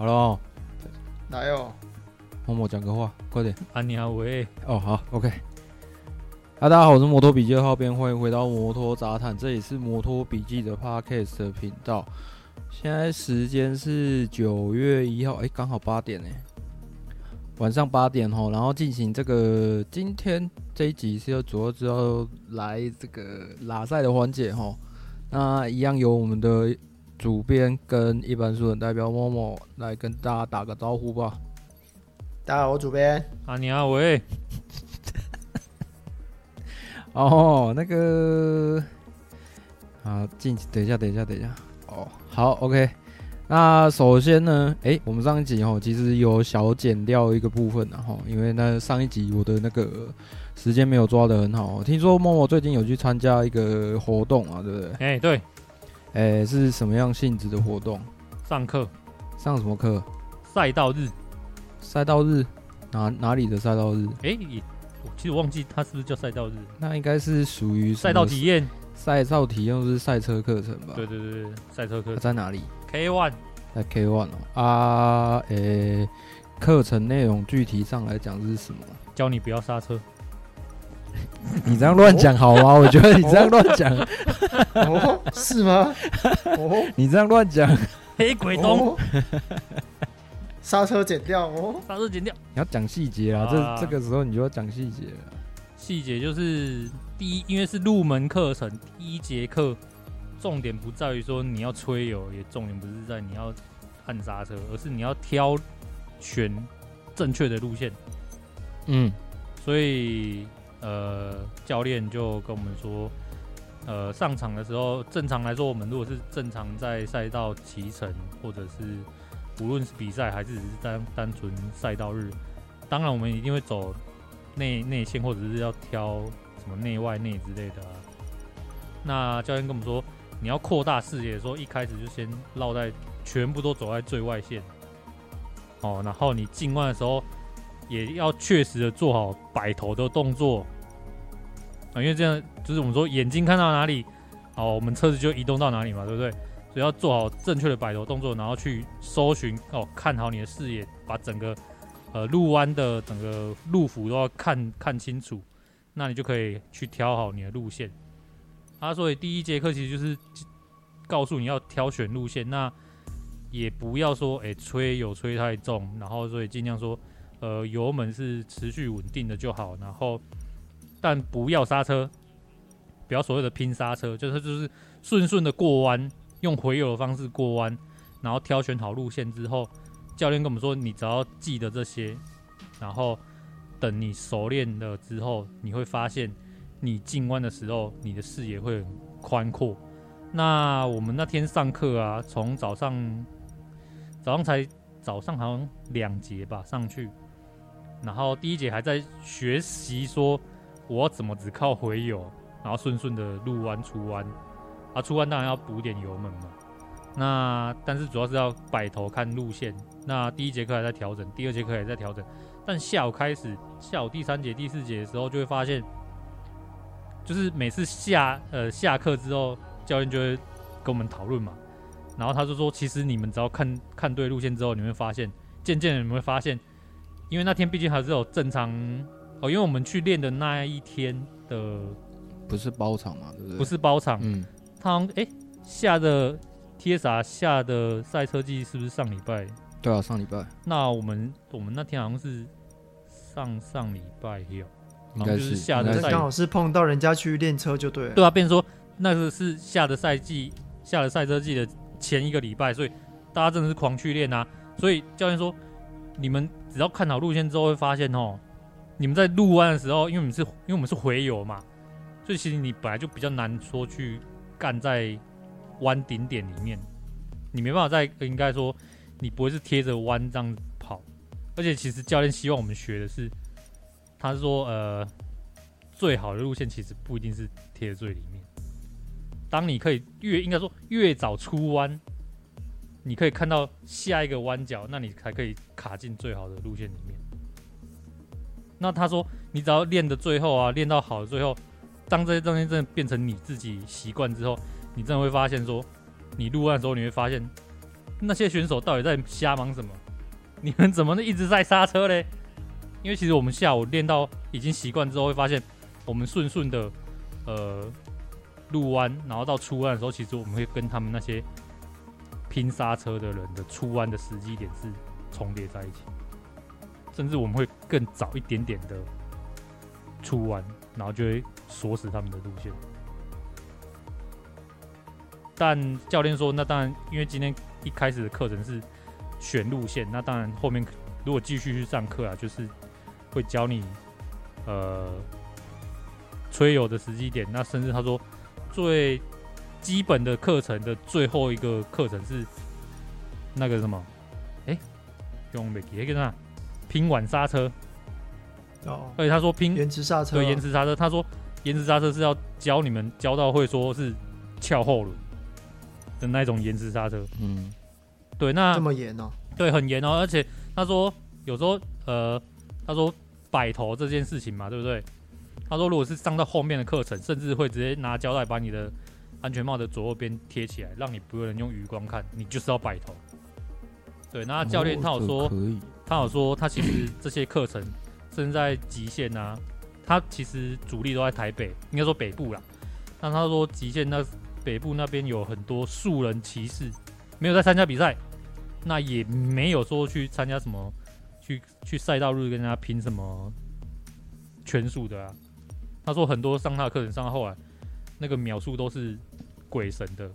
[0.00, 0.40] 好了哦，
[1.28, 1.70] 来哦，
[2.46, 3.54] 默默讲个话，快点。
[3.74, 4.48] 啊，你好，喂。
[4.66, 5.28] 哦，好，OK。
[6.58, 12.02] 啊，大家好，我是摩托笔记的浩编，欢迎回到摩托杂谈，这里是摩托笔记的 Podcast 的频道。
[12.70, 16.32] 现在时间是九月一号，哎，刚好八点哎，
[17.58, 24.78] 晚上八点吼，然后进行这个今天这一集是要主要是要来这个拉赛的环节吼。
[25.28, 26.74] 那一样有我们的
[27.20, 31.38] 主编跟一般书人代表默默来跟大家打个招呼吧。
[32.46, 33.22] 大家好，我主编。
[33.44, 34.18] 啊，你好，喂。
[37.12, 38.82] 哦，那个，
[40.02, 41.54] 啊，进，等一下，等一下，等一下。
[41.88, 42.88] 哦，好，OK。
[43.46, 50.08] 那首先呢，诶、欸，我们上一集哦，其实有小剪掉一个部分，然后因为那上一集我的那个
[50.56, 51.84] 时间没有抓得很好。
[51.84, 54.88] 听说默默最近有去参加一个活动啊，对不对？
[54.92, 55.38] 哎、欸，对。
[56.12, 58.00] 哎、欸，是什么样性质的活动？
[58.48, 58.88] 上课。
[59.38, 60.02] 上什么课？
[60.42, 61.08] 赛道日。
[61.80, 62.44] 赛道日？
[62.90, 64.06] 哪哪里的赛道日？
[64.22, 64.62] 哎、欸，
[65.04, 66.52] 我其实我忘记它是不是叫赛道日。
[66.78, 68.66] 那应该是属于赛道体验。
[68.94, 70.94] 赛道体验是赛车课程吧？
[70.96, 73.32] 对对对，赛车课程在哪里？K One。
[73.74, 76.08] 在 K One 哦啊，诶、欸，
[76.58, 78.80] 课程内容具体上来讲是什么？
[79.14, 79.98] 教你不要刹车。
[81.64, 82.74] 你这样乱讲好吗？
[82.74, 83.92] 我觉得你这样乱讲，
[84.74, 85.92] 哦，是吗？
[86.44, 87.68] 哦，你这样乱讲，
[88.16, 88.96] 黑鬼东，
[90.62, 92.32] 刹车剪掉哦，刹车剪掉。
[92.54, 95.32] 你要讲细节啊，这这个时候你就要讲细节了。
[95.76, 96.88] 细节就是
[97.18, 99.74] 第一，因为是入门课程，第一节课
[100.40, 103.52] 重点不在于说你要吹油，也重点不是在你要
[104.06, 105.56] 按刹车，而是你要挑
[106.20, 106.54] 选
[107.16, 107.90] 正确的路线。
[108.86, 109.10] 嗯，
[109.64, 110.46] 所以。
[110.80, 111.34] 呃，
[111.66, 113.10] 教练就跟我们说，
[113.86, 118.10] 呃，上场的时候，正常来说，我们如果是正常在赛道骑乘，
[118.42, 118.96] 或者是
[119.62, 122.30] 无论是比赛还是只是单单纯赛道日，
[122.88, 123.94] 当然我们一定会走
[124.54, 126.24] 内内线，或者是要挑
[126.62, 127.82] 什么内外内之类的。
[129.04, 130.02] 那教练跟我们说，
[130.40, 132.90] 你要扩大视野，说一开始就先绕在
[133.22, 134.62] 全部都走在最外线，
[135.82, 137.22] 哦，然后你进弯的时候。
[137.90, 140.64] 也要确实的做好摆头的动作
[141.92, 144.06] 啊，因为这样就是我们说眼睛看到哪里，
[144.54, 146.30] 哦，我们车子就移动到哪里嘛，对不对？
[146.30, 151.52] 所以要做好正确的摆头动作，然后去搜寻哦，看好你的视野，把整个
[152.12, 155.42] 呃路弯的整个路幅都要看看清楚，
[155.92, 157.90] 那你就可以去挑好你的路线。
[158.78, 160.16] 啊，所以第一节课其实就是
[161.08, 162.72] 告诉你要挑选路线，那
[163.50, 166.96] 也不要说哎吹有吹太重，然后所以尽量说。
[167.40, 170.20] 呃，油门是持续稳定的就好，然后
[171.00, 172.08] 但不要刹车，
[173.08, 174.70] 不要所谓的拼刹车，就是就是
[175.02, 177.76] 顺顺的过弯，用回油的方式过弯，
[178.20, 179.66] 然后挑选好路线之后，
[180.16, 182.14] 教练跟我们说，你只要记得这些，
[182.78, 183.18] 然后
[183.78, 186.30] 等你熟练了之后，你会发现
[186.78, 188.86] 你进弯的时候，你的视野会很
[189.22, 189.74] 宽阔。
[190.32, 193.26] 那我们那天上课啊，从早上
[194.22, 194.68] 早上才
[195.00, 197.08] 早上好像两节吧上去。
[198.02, 200.40] 然后第一节还在学习说
[200.88, 202.24] 我怎么只靠回油，
[202.62, 204.24] 然后顺顺的入弯出弯，
[204.94, 206.50] 啊出弯当然要补点油门嘛。
[207.16, 209.74] 那但是主要是要摆头看路线。
[210.06, 212.24] 那第一节课还在调整，第二节课也在调整。
[212.64, 215.82] 但下午开始，下午第三节、第四节的时候就会发现，
[217.24, 220.36] 就是每次下呃下课之后，教练就会
[220.84, 221.52] 跟我们讨论嘛。
[222.16, 225.30] 然后他就说，其实你们只要看看对路线之后，你会发现，
[225.64, 226.58] 渐渐的你们会发现。
[227.30, 228.70] 因为那天毕竟还是有正常
[229.40, 231.18] 哦，因为我们去练的那一天
[231.48, 231.80] 的
[232.46, 233.56] 不是包场嘛，对不对？
[233.56, 234.44] 不是包场，嗯，
[234.78, 235.26] 他哎
[235.62, 236.38] 下的
[236.78, 239.46] TSR 下的赛车季是不是上礼拜？
[239.80, 240.44] 对啊，上礼拜。
[240.66, 242.44] 那我们我们那天好像是
[243.10, 244.66] 上上礼拜有，
[245.14, 248.14] 应该是下的赛，刚好是碰到人家去练车就对了。
[248.14, 248.64] 对啊，变成说
[248.98, 250.52] 那个是下的赛季
[250.82, 251.66] 下的赛车季的
[252.00, 252.90] 前一个礼拜，所以
[253.32, 254.44] 大家真的是狂去练啊。
[254.76, 255.54] 所以教练说。
[256.18, 258.38] 你们只要看好路线之后，会发现哦，
[258.96, 261.58] 你们在入弯的时候，因为我们是，因为我们是回游嘛，
[262.24, 264.20] 所以其实你本来就比较难说去
[264.56, 265.18] 干在
[265.80, 266.78] 弯顶点里面，
[267.52, 268.74] 你没办法在应该说
[269.18, 271.02] 你不会是贴着弯这样跑，
[271.56, 273.30] 而且其实教练希望我们学的是，
[274.18, 275.06] 他是说呃，
[275.92, 278.40] 最好的路线其实不一定是贴最里面，
[279.48, 282.00] 当你可以越应该说越早出弯。
[283.02, 287.18] 你可以看到下一个弯角，那你才可以卡进最好的路线里面。
[288.78, 291.56] 那他说，你只要练的最后啊，练到好的最后，
[292.08, 294.58] 当这些东西真的变成你自己习惯之后，
[294.94, 295.84] 你真的会发现说，
[296.36, 297.46] 你入弯的时候，你会发现
[298.20, 299.90] 那些选手到底在瞎忙什么？
[300.62, 302.24] 你们怎么能一直在刹车嘞？
[303.02, 305.62] 因为其实我们下午练到已经习惯之后，会发现
[306.04, 306.90] 我们顺顺的
[307.46, 307.90] 呃
[308.70, 311.42] 入弯，然后到出弯的时候，其实我们会跟他们那些
[312.50, 314.92] 拼刹车的人的出弯的时机点是
[315.32, 316.02] 重叠在一起，
[317.12, 318.98] 甚至我们会更早一点点的
[320.22, 320.62] 出弯，
[320.94, 322.70] 然后就会锁死他们的路线。
[325.54, 327.54] 但教练说，那当然，因为今天
[327.84, 328.82] 一开始的课程是
[329.38, 330.84] 选路线，那当然后面
[331.24, 332.68] 如果继续去上课啊，就是。
[333.32, 333.84] 会教你，
[334.66, 335.08] 呃，
[336.50, 337.46] 吹油的时机点。
[337.48, 338.20] 那甚至他说，
[338.72, 339.22] 最
[339.80, 342.44] 基本的课程的最后一个课程是
[343.54, 344.02] 那个什么？
[344.66, 344.78] 哎，
[345.52, 346.32] 用美给跟他
[346.88, 347.70] 拼晚刹车。
[348.86, 349.12] 哦。
[349.16, 350.36] 而且他说拼延迟刹车。
[350.36, 350.94] 对，延迟刹车。
[350.94, 351.24] 他说
[351.62, 354.14] 延迟刹车是要教你们教到会说是
[354.60, 355.16] 翘后轮
[356.18, 357.24] 的那种延迟刹车。
[357.40, 357.72] 嗯。
[358.38, 359.30] 对，那这么严哦？
[359.56, 360.18] 对，很严哦。
[360.20, 360.44] 而且
[360.74, 361.12] 他说
[361.44, 362.40] 有时候呃。
[362.86, 363.14] 他说
[363.52, 365.00] 摆头这件事情嘛，对不对？
[365.68, 368.90] 他说如果是上到后面的课程，甚至会直接拿胶带把你的
[369.40, 373.14] 安全帽的左右边贴起来，让你不能用余光看，你就是要摆头。
[374.32, 377.82] 对，那教练他有说，哦、他有说他其实这些课程，
[378.34, 379.58] 甚至在极限啊，
[380.06, 382.62] 他其实主力都在台北，应该说北部啦。
[383.20, 384.24] 那他说极限那
[384.64, 386.90] 北部那边有很多素人骑士，
[387.38, 388.16] 没有在参加比赛，
[388.84, 390.92] 那也没有说去参加什么。
[391.42, 393.52] 去去赛道日跟人家拼什么
[394.64, 395.34] 圈数的啊？
[396.04, 397.56] 他说很多上他的课程上到后来，
[398.18, 399.18] 那个秒数都是
[399.70, 400.30] 鬼神的，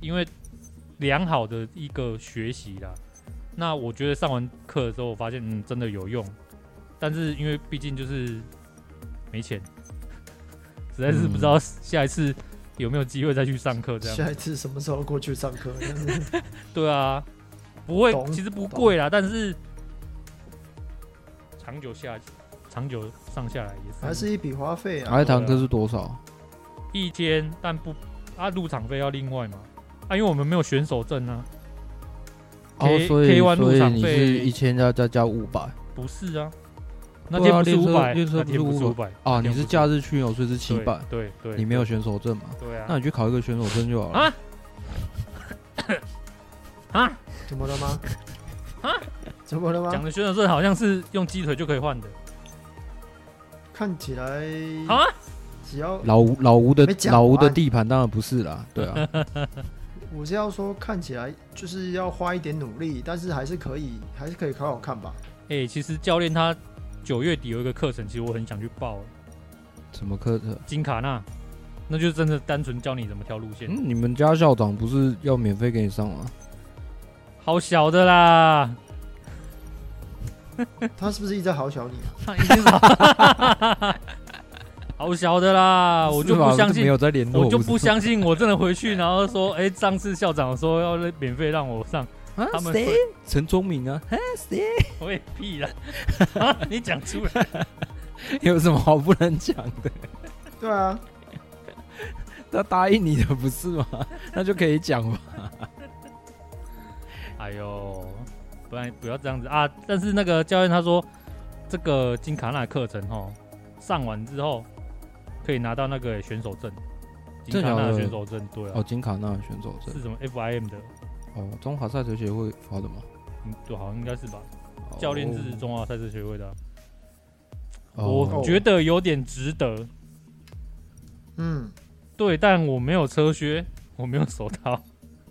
[0.00, 0.26] 因为
[0.98, 2.94] 良好的一个学习啦。
[3.54, 6.24] 那我觉得上完课的时候，我发现嗯真的有用，
[6.98, 8.40] 但是因为毕竟就是
[9.30, 9.60] 没钱，
[10.96, 12.34] 实在是不知道下一次
[12.78, 13.98] 有没有机会再去上课。
[13.98, 15.70] 这样、嗯，下一次什么时候过去上课？
[16.72, 17.22] 对啊。
[17.86, 19.52] 不会，其实不贵啦，但是
[21.58, 22.16] 长久下，
[22.68, 25.16] 长久上下来也是还是一笔花费啊。
[25.16, 26.16] 啊，一堂课是多少？
[26.92, 27.94] 一天，但不
[28.36, 29.58] 啊，入场费要另外嘛？
[30.08, 31.44] 啊，因为我们没有选手证啊。
[32.78, 35.68] 哦，所以所以你是一千要再加五百？
[35.94, 36.50] 不是啊，
[37.28, 39.40] 那天不是五百，那天不是五百啊。
[39.40, 40.98] 你是假日去哦，所以是七百。
[41.10, 42.44] 对对，你没有选手证嘛？
[42.58, 42.86] 对啊。
[42.88, 44.18] 那你去考一个选手证就好了。
[44.18, 44.34] 啊？
[46.92, 47.12] 啊？
[47.46, 48.00] 怎么了吗？
[48.82, 48.90] 啊？
[49.44, 49.90] 怎么了吗？
[49.92, 52.08] 讲的选手证好像是用鸡腿就可以换的，
[53.74, 54.24] 看起来
[54.88, 55.04] 啊，
[55.70, 59.08] 只要老吴老吴的老吴的地盘当然不是啦， 对啊。
[60.12, 65.14] 我是要说，看起来就是要花一点努力，但是还是可以，还是可以考考看吧。
[65.44, 66.54] 哎、欸，其实教练他
[67.04, 68.98] 九月底有一个课程，其实我很想去报。
[69.92, 70.58] 什么课程？
[70.66, 71.22] 金卡纳，
[71.86, 73.68] 那就真的单纯教你怎么挑路线。
[73.70, 76.26] 嗯，你们家校长不是要免费给你上吗？
[77.44, 78.74] 好小的啦，
[80.96, 81.94] 他是不是一直在好小你
[82.26, 83.96] 啊？
[85.00, 92.06] 好，小的啦，我就不相信，没有在联络，我就不相信，我真的回去， 然后说，哎，上次校长说要免费让我上，
[92.36, 92.92] 他们谁？
[93.26, 93.98] 陈忠明 啊？
[94.36, 94.62] 谁？
[94.98, 95.70] 我也屁了，
[96.68, 97.46] 你讲出来，
[98.42, 99.90] 有什么好不能讲的？
[100.60, 101.00] 对啊，
[102.52, 103.86] 他答应你的不是吗？
[104.34, 105.18] 那就可以讲嘛。
[107.38, 108.06] 哎呦，
[108.68, 109.66] 不然不要这样子啊！
[109.86, 111.02] 但是那个教练他说，
[111.70, 113.32] 这个金卡纳课程哦，
[113.80, 114.62] 上完之后
[115.44, 116.70] 可以拿到那个选手证，
[117.44, 120.76] 金卡纳选手证，对啊，哦，金卡纳选手证是什么？FIM 的，
[121.34, 122.96] 哦，中华赛车协会发的吗？
[123.46, 124.38] 嗯，对，好像应该是吧。
[124.98, 126.54] 教练是中华赛车协会的，
[127.94, 129.86] 我觉得有点值得。
[131.36, 131.70] 嗯，
[132.16, 133.64] 对，但我没有车靴，
[133.96, 134.82] 我没有手套。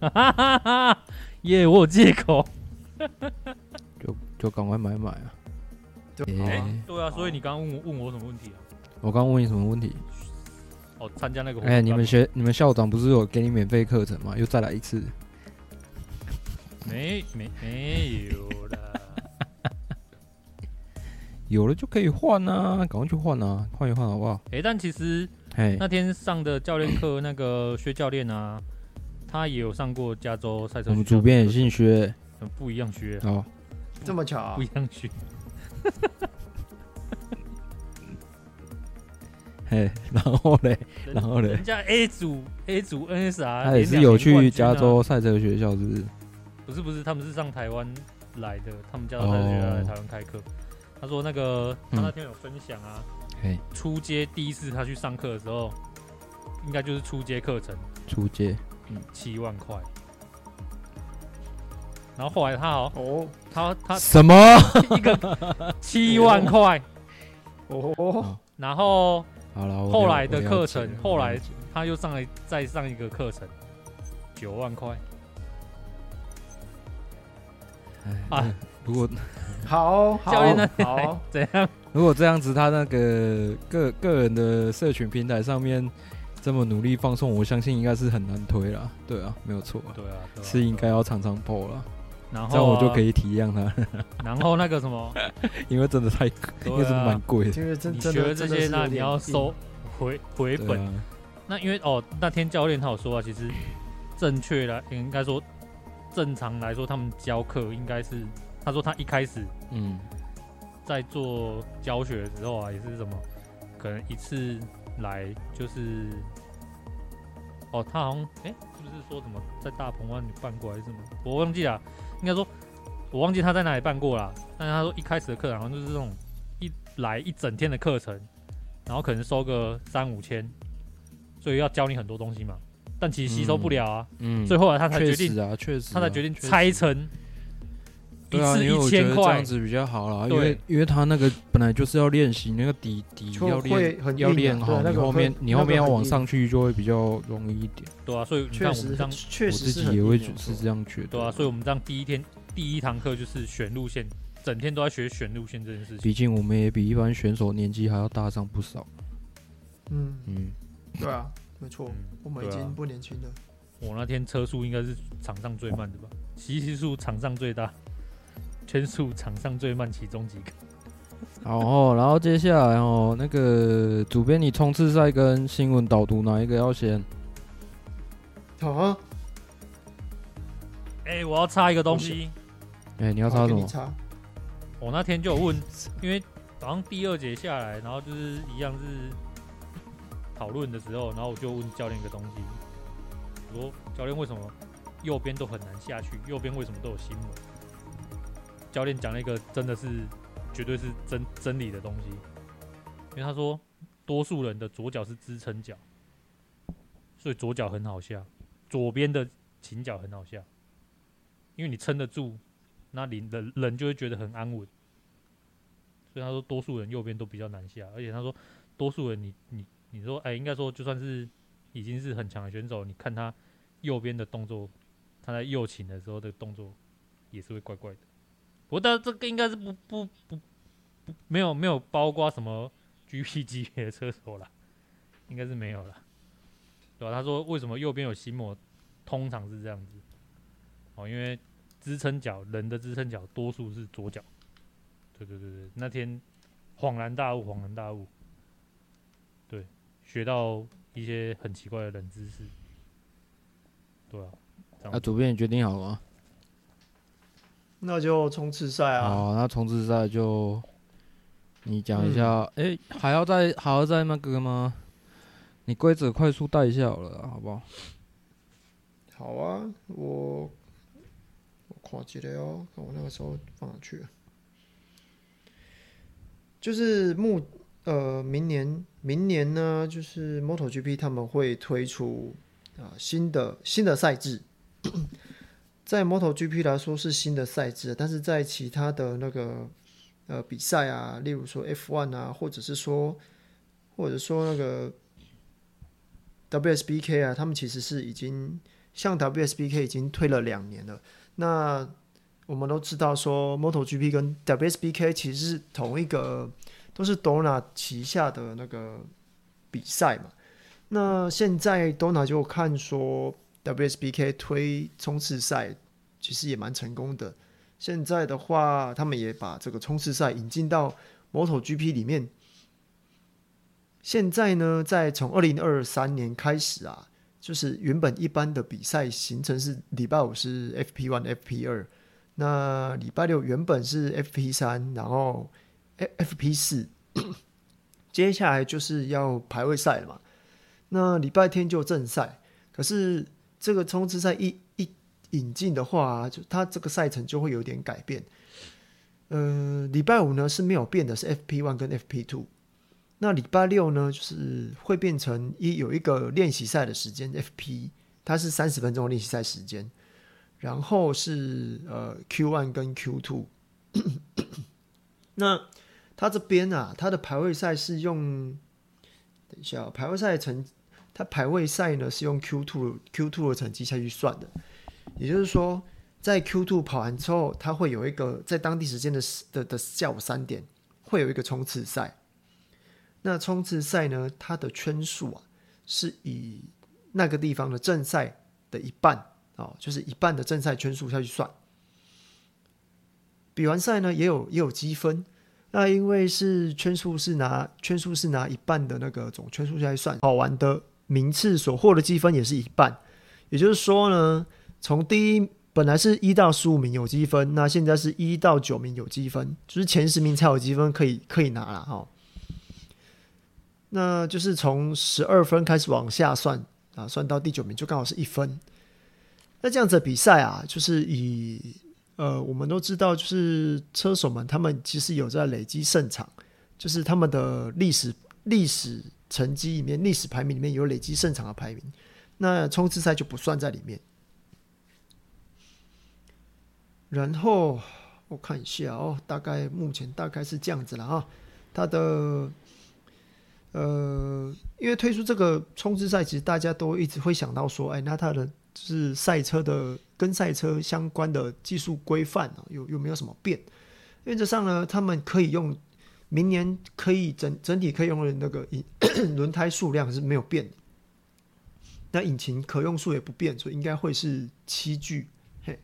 [0.02, 0.98] 哈哈哈哈
[1.42, 2.46] 耶我有借口，
[4.00, 5.34] 就就赶快买买啊！
[6.16, 8.58] 对啊，欸、对啊，所以你刚刚问我问我什么问题啊？
[9.02, 9.96] 我刚问你什么问题？
[11.00, 11.62] 哦，参加那个……
[11.62, 14.36] 哎、欸，你们学你们校长不是有给你免费课程吗？
[14.38, 15.02] 又再来一次？
[16.90, 19.02] 没没没有了，
[21.48, 22.78] 有了就可以换啊！
[22.88, 23.68] 赶快去换啊！
[23.74, 24.42] 换一换好不好？
[24.48, 28.62] 哎、欸，但其实，哎，那天上的教练课，那个薛教练啊。
[29.32, 30.90] 他也有上过加州赛车。
[30.90, 32.12] 我们主编也姓薛，
[32.58, 33.46] 不一样薛哦，
[34.04, 35.08] 这么巧，不一样薛。
[39.70, 40.78] 嘿，然后嘞，
[41.14, 46.06] 然后嘞，人家 A 组 A 组 NSR，他也是有去加州赛车学校，是不是？
[46.66, 47.88] 不是不是，他们是上台湾
[48.38, 50.40] 来的，他们加州赛车学校来台湾开课。
[51.00, 53.04] 他说那个他那天有分享啊，
[53.42, 55.72] 嘿，初阶第一次他去上课的时候，
[56.66, 57.76] 应该就是初阶课程，
[58.08, 58.56] 初阶。
[59.14, 59.76] 七万块，
[62.18, 64.34] 然后后来他好哦，他他什么？
[64.98, 66.82] 一个七万块，
[67.68, 69.24] 哦，然后
[69.60, 71.38] 好了，后来的课程，后来
[71.74, 73.48] 他又上来再上一个课程，
[74.34, 74.98] 九万块！
[78.86, 79.10] 如果
[79.66, 80.70] 好， 教练呢？
[80.78, 81.68] 好，怎样？
[81.92, 85.88] 如果这样子，他那个个个人的社群平台上面
[86.42, 88.90] 这么努力放送，我相信应该是很难推了。
[89.06, 91.86] 对啊，没有错，对啊，对啊是应该要常常 PO 了，
[92.32, 93.10] 然后这样我就可以。
[93.10, 93.74] 以体谅他，
[94.24, 95.12] 然后那个什么，
[95.68, 96.34] 因为真的太，因
[96.64, 97.62] 对为真的蛮啊，贵的。
[97.62, 99.54] 因为真你真的学了这些，那你要收
[99.98, 100.94] 回回本。
[101.48, 103.50] 那因为哦，那天教练他有说啊，其实
[104.18, 105.42] 正确的应该说
[106.14, 108.24] 正常来说，他们教课应该是，
[108.64, 110.00] 他说他一开始嗯，
[110.86, 113.18] 在做教学的时候啊，也是什么，
[113.80, 114.60] 可能一次
[115.00, 116.10] 来就是，
[117.72, 120.98] 哦，他好像哎、是不是说什么在大鹏湾里办过还是什么？
[121.24, 121.82] 我忘记了，
[122.22, 122.46] 应该说
[123.12, 124.32] 我忘记他在哪里办过啦。
[124.58, 126.10] 但是他说一开始的课好像就是这种
[126.60, 128.20] 一来一整天的课程，
[128.86, 130.50] 然后可能收个三五千，
[131.40, 132.58] 所以要教你很多东西嘛。
[133.00, 137.08] 但其实吸收不了啊，嗯，所以后来他才决定，啊，确实啊，他才决定拆成
[138.30, 139.44] 一对啊，次因为我一千觉得这样。
[139.44, 147.90] 子比较好啦，因为因为他那个本来就是要练习那个底底要练要练好，你后面你后面要往上去就会比较容易一点。
[148.06, 151.08] 对啊，所以你确实看我们这样，确实我自己也会是这样觉得。
[151.08, 154.06] 对啊，所以我们这样第一天第一堂课就是选路线，
[154.44, 155.98] 整天都在学选路线这件事情。
[155.98, 158.86] 毕竟我们也比一般选手年纪还要大上不少。
[159.90, 160.52] 嗯，嗯，
[161.00, 161.26] 对啊，
[161.58, 163.30] 没错，嗯我们已经不年轻了。
[163.80, 167.74] 我那天车速应该是场上最慢的吧，骑骑数场上最大，
[168.70, 170.52] 圈数场上最慢，其中几个。
[171.44, 177.04] 好哦，然后接下来哦，那个主编，你冲刺赛跟新闻导读哪一个要先？
[178.62, 178.96] 好啊，
[181.08, 182.30] 哎、我要插一个东西，
[183.00, 183.68] 哎，你要插什么？
[184.80, 185.60] 我那天就有问，
[186.00, 186.22] 因为
[186.60, 189.10] 早上第二节下来，然后就是一样是
[190.38, 192.44] 讨论的时候，然后我就问教练一个东西，
[193.52, 194.40] 我说教练为什么
[195.02, 197.30] 右边都很难下去，右边为什么都有心魔？
[198.72, 200.08] 教练讲了一个真的是
[200.54, 202.10] 绝对是真真理的东西，
[203.12, 203.60] 因为他说
[204.06, 205.78] 多数人的左脚是支撑脚，
[207.18, 208.26] 所以左脚很好下，
[208.70, 209.30] 左边的
[209.62, 210.44] 琴脚很好下，
[211.56, 212.38] 因为你撑得住。
[212.92, 214.68] 那你人人就会觉得很安稳，
[216.12, 218.36] 所以他说多数人右边都比较难下，而且他说
[218.76, 221.30] 多数人你你你说哎、应该说就算是
[221.72, 223.32] 已经是很强的选手，你看他
[223.82, 224.68] 右边的动作，
[225.22, 226.74] 他在右琴的时候的动作
[227.30, 228.00] 也是会怪怪的。
[228.70, 230.40] 不过这个应该是不不不
[231.06, 232.72] 不没有没有包括什么
[233.08, 234.50] GP 级别的车手啦，
[235.28, 235.98] 应该是没有啦，
[236.98, 238.56] 对吧、他说为什么右边有心魔，
[239.04, 239.92] 通常是这样子，
[240.96, 241.38] 哦，因为。
[241.82, 244.22] 支撑脚，人的支撑脚多数是左脚。
[245.18, 246.22] 对对对对，那天
[246.78, 248.06] 恍然大悟，恍然大悟。
[249.48, 249.66] 对，
[250.04, 252.46] 学到一些很奇怪的冷知识。
[254.10, 254.32] 对啊，
[254.92, 256.02] 啊，主编你决定好了吗？
[257.80, 259.10] 那就冲刺赛啊！
[259.10, 260.62] 好，那冲刺赛就
[261.64, 262.44] 你讲一下。
[262.56, 264.74] 哎、嗯欸，还要再还要再那个吗？
[265.66, 267.62] 你规则快速带一下好了，好不好？
[269.16, 270.50] 好啊，我。
[271.82, 274.10] 跨级的哦，看我那个时候放哪去了？
[276.62, 277.42] 就是目
[277.86, 282.36] 呃，明年明年呢，就是 MotoGP 他们会推出
[282.78, 284.40] 啊、呃、新的新的赛制，
[285.90, 289.68] 在 MotoGP 来说是新的赛制，但是在其他的那个
[290.28, 293.18] 呃比赛啊，例如说 F1 啊，或者是说
[293.96, 294.94] 或者说那个
[296.52, 298.60] WSBK 啊，他们其实是已经
[298.94, 301.02] 像 WSBK 已经推了两年了。
[301.38, 301.90] 那
[302.46, 306.52] 我们都知道说，MotoGP 跟 WSBK 其实是同一个，
[306.94, 309.04] 都是 Dorna 旗下的那个
[309.72, 310.26] 比赛嘛。
[310.90, 315.76] 那现在 Dorna 就看说，WSBK 推冲刺赛
[316.20, 317.36] 其实也蛮成功的。
[317.78, 320.96] 现在的话，他们也把这个冲刺赛引进到
[321.32, 322.30] MotoGP 里面。
[324.02, 327.08] 现在呢，在从二零二三年开始啊。
[327.42, 331.88] 就是原本一般的比赛行程是礼拜五是 FP one、FP 二，
[332.36, 335.50] 那礼拜六原本是 FP 三，然后
[335.98, 336.90] FP 四，
[338.12, 340.20] 接下来就是要排位赛了嘛。
[340.90, 342.42] 那礼拜天就正赛，
[342.74, 343.26] 可是
[343.60, 344.90] 这个冲刺赛一一
[345.32, 348.24] 引进的话，就它这个赛程就会有点改变。
[349.28, 352.48] 呃，礼拜五呢是没有变的，是 FP one 跟 FP two。
[353.20, 357.90] 那礼拜六呢，就是会变成一有一个练习赛的时间，FP
[358.24, 359.92] 它是三十分钟的练习赛时间。
[360.58, 363.48] 然后是呃 Q one 跟 Q two。
[365.36, 365.68] 那
[366.18, 368.58] 他这边啊，他的排位赛是用，
[369.48, 370.66] 等一下，排位赛成，
[371.20, 374.50] 它排位赛呢是用 Q two Q two 的成绩下去算的，
[375.18, 375.82] 也就是说，
[376.22, 379.20] 在 Q two 跑完之后，它会有一个在当地时间的
[379.52, 380.64] 的的下午三点
[381.02, 382.22] 会有一个冲刺赛。
[383.24, 385.42] 那冲刺赛呢，它的圈数啊
[385.86, 386.64] 是以
[387.12, 389.22] 那个地方的正赛的一半
[389.58, 391.52] 哦，就是一半的正赛圈数下去算。
[393.54, 395.26] 比完赛呢，也有也有积分。
[395.72, 402.98] 那因为是圈数是拿圈数是拿一半的那个总圈数下来算，跑完的名次所获的积分也是一半。
[403.50, 404.46] 也就是说呢，
[404.80, 412.08] 从第一本来是一到十五名有积分，那现在是一到九名有积分，就是前十名才有积分可以可以拿了哈。
[413.90, 416.64] 那就是从十二分开始往下算
[416.96, 418.60] 啊，算到第九名就刚好是一分。
[419.62, 421.76] 那这样子比赛啊，就是以。
[422.20, 426.30] 呃，我们都知道，就是车手们他们其实有在累积胜场，
[426.78, 428.14] 就是他们的历史
[428.50, 431.84] 历史成绩里面、历史排名里面有累积胜场的排名。
[432.38, 434.00] 那冲刺赛就不算在里面。
[437.10, 437.80] 然后
[438.28, 441.28] 我看一下哦，大概目前大概是这样子了啊。
[441.74, 442.52] 他的
[443.72, 448.50] 呃，因为推出这个冲刺赛，其实大家都一直会想到说，哎，那他的。
[448.72, 453.60] 就是赛车的跟赛车相关的技术规范啊，有有没有什么变？
[454.26, 455.76] 原则上呢，他们可以用
[456.30, 458.68] 明年可以整整体可以用的那个
[459.36, 460.78] 轮胎数量是没有变的，
[462.12, 465.28] 那引擎可用数也不变，所以应该会是七具。
[465.64, 465.80] 嘿，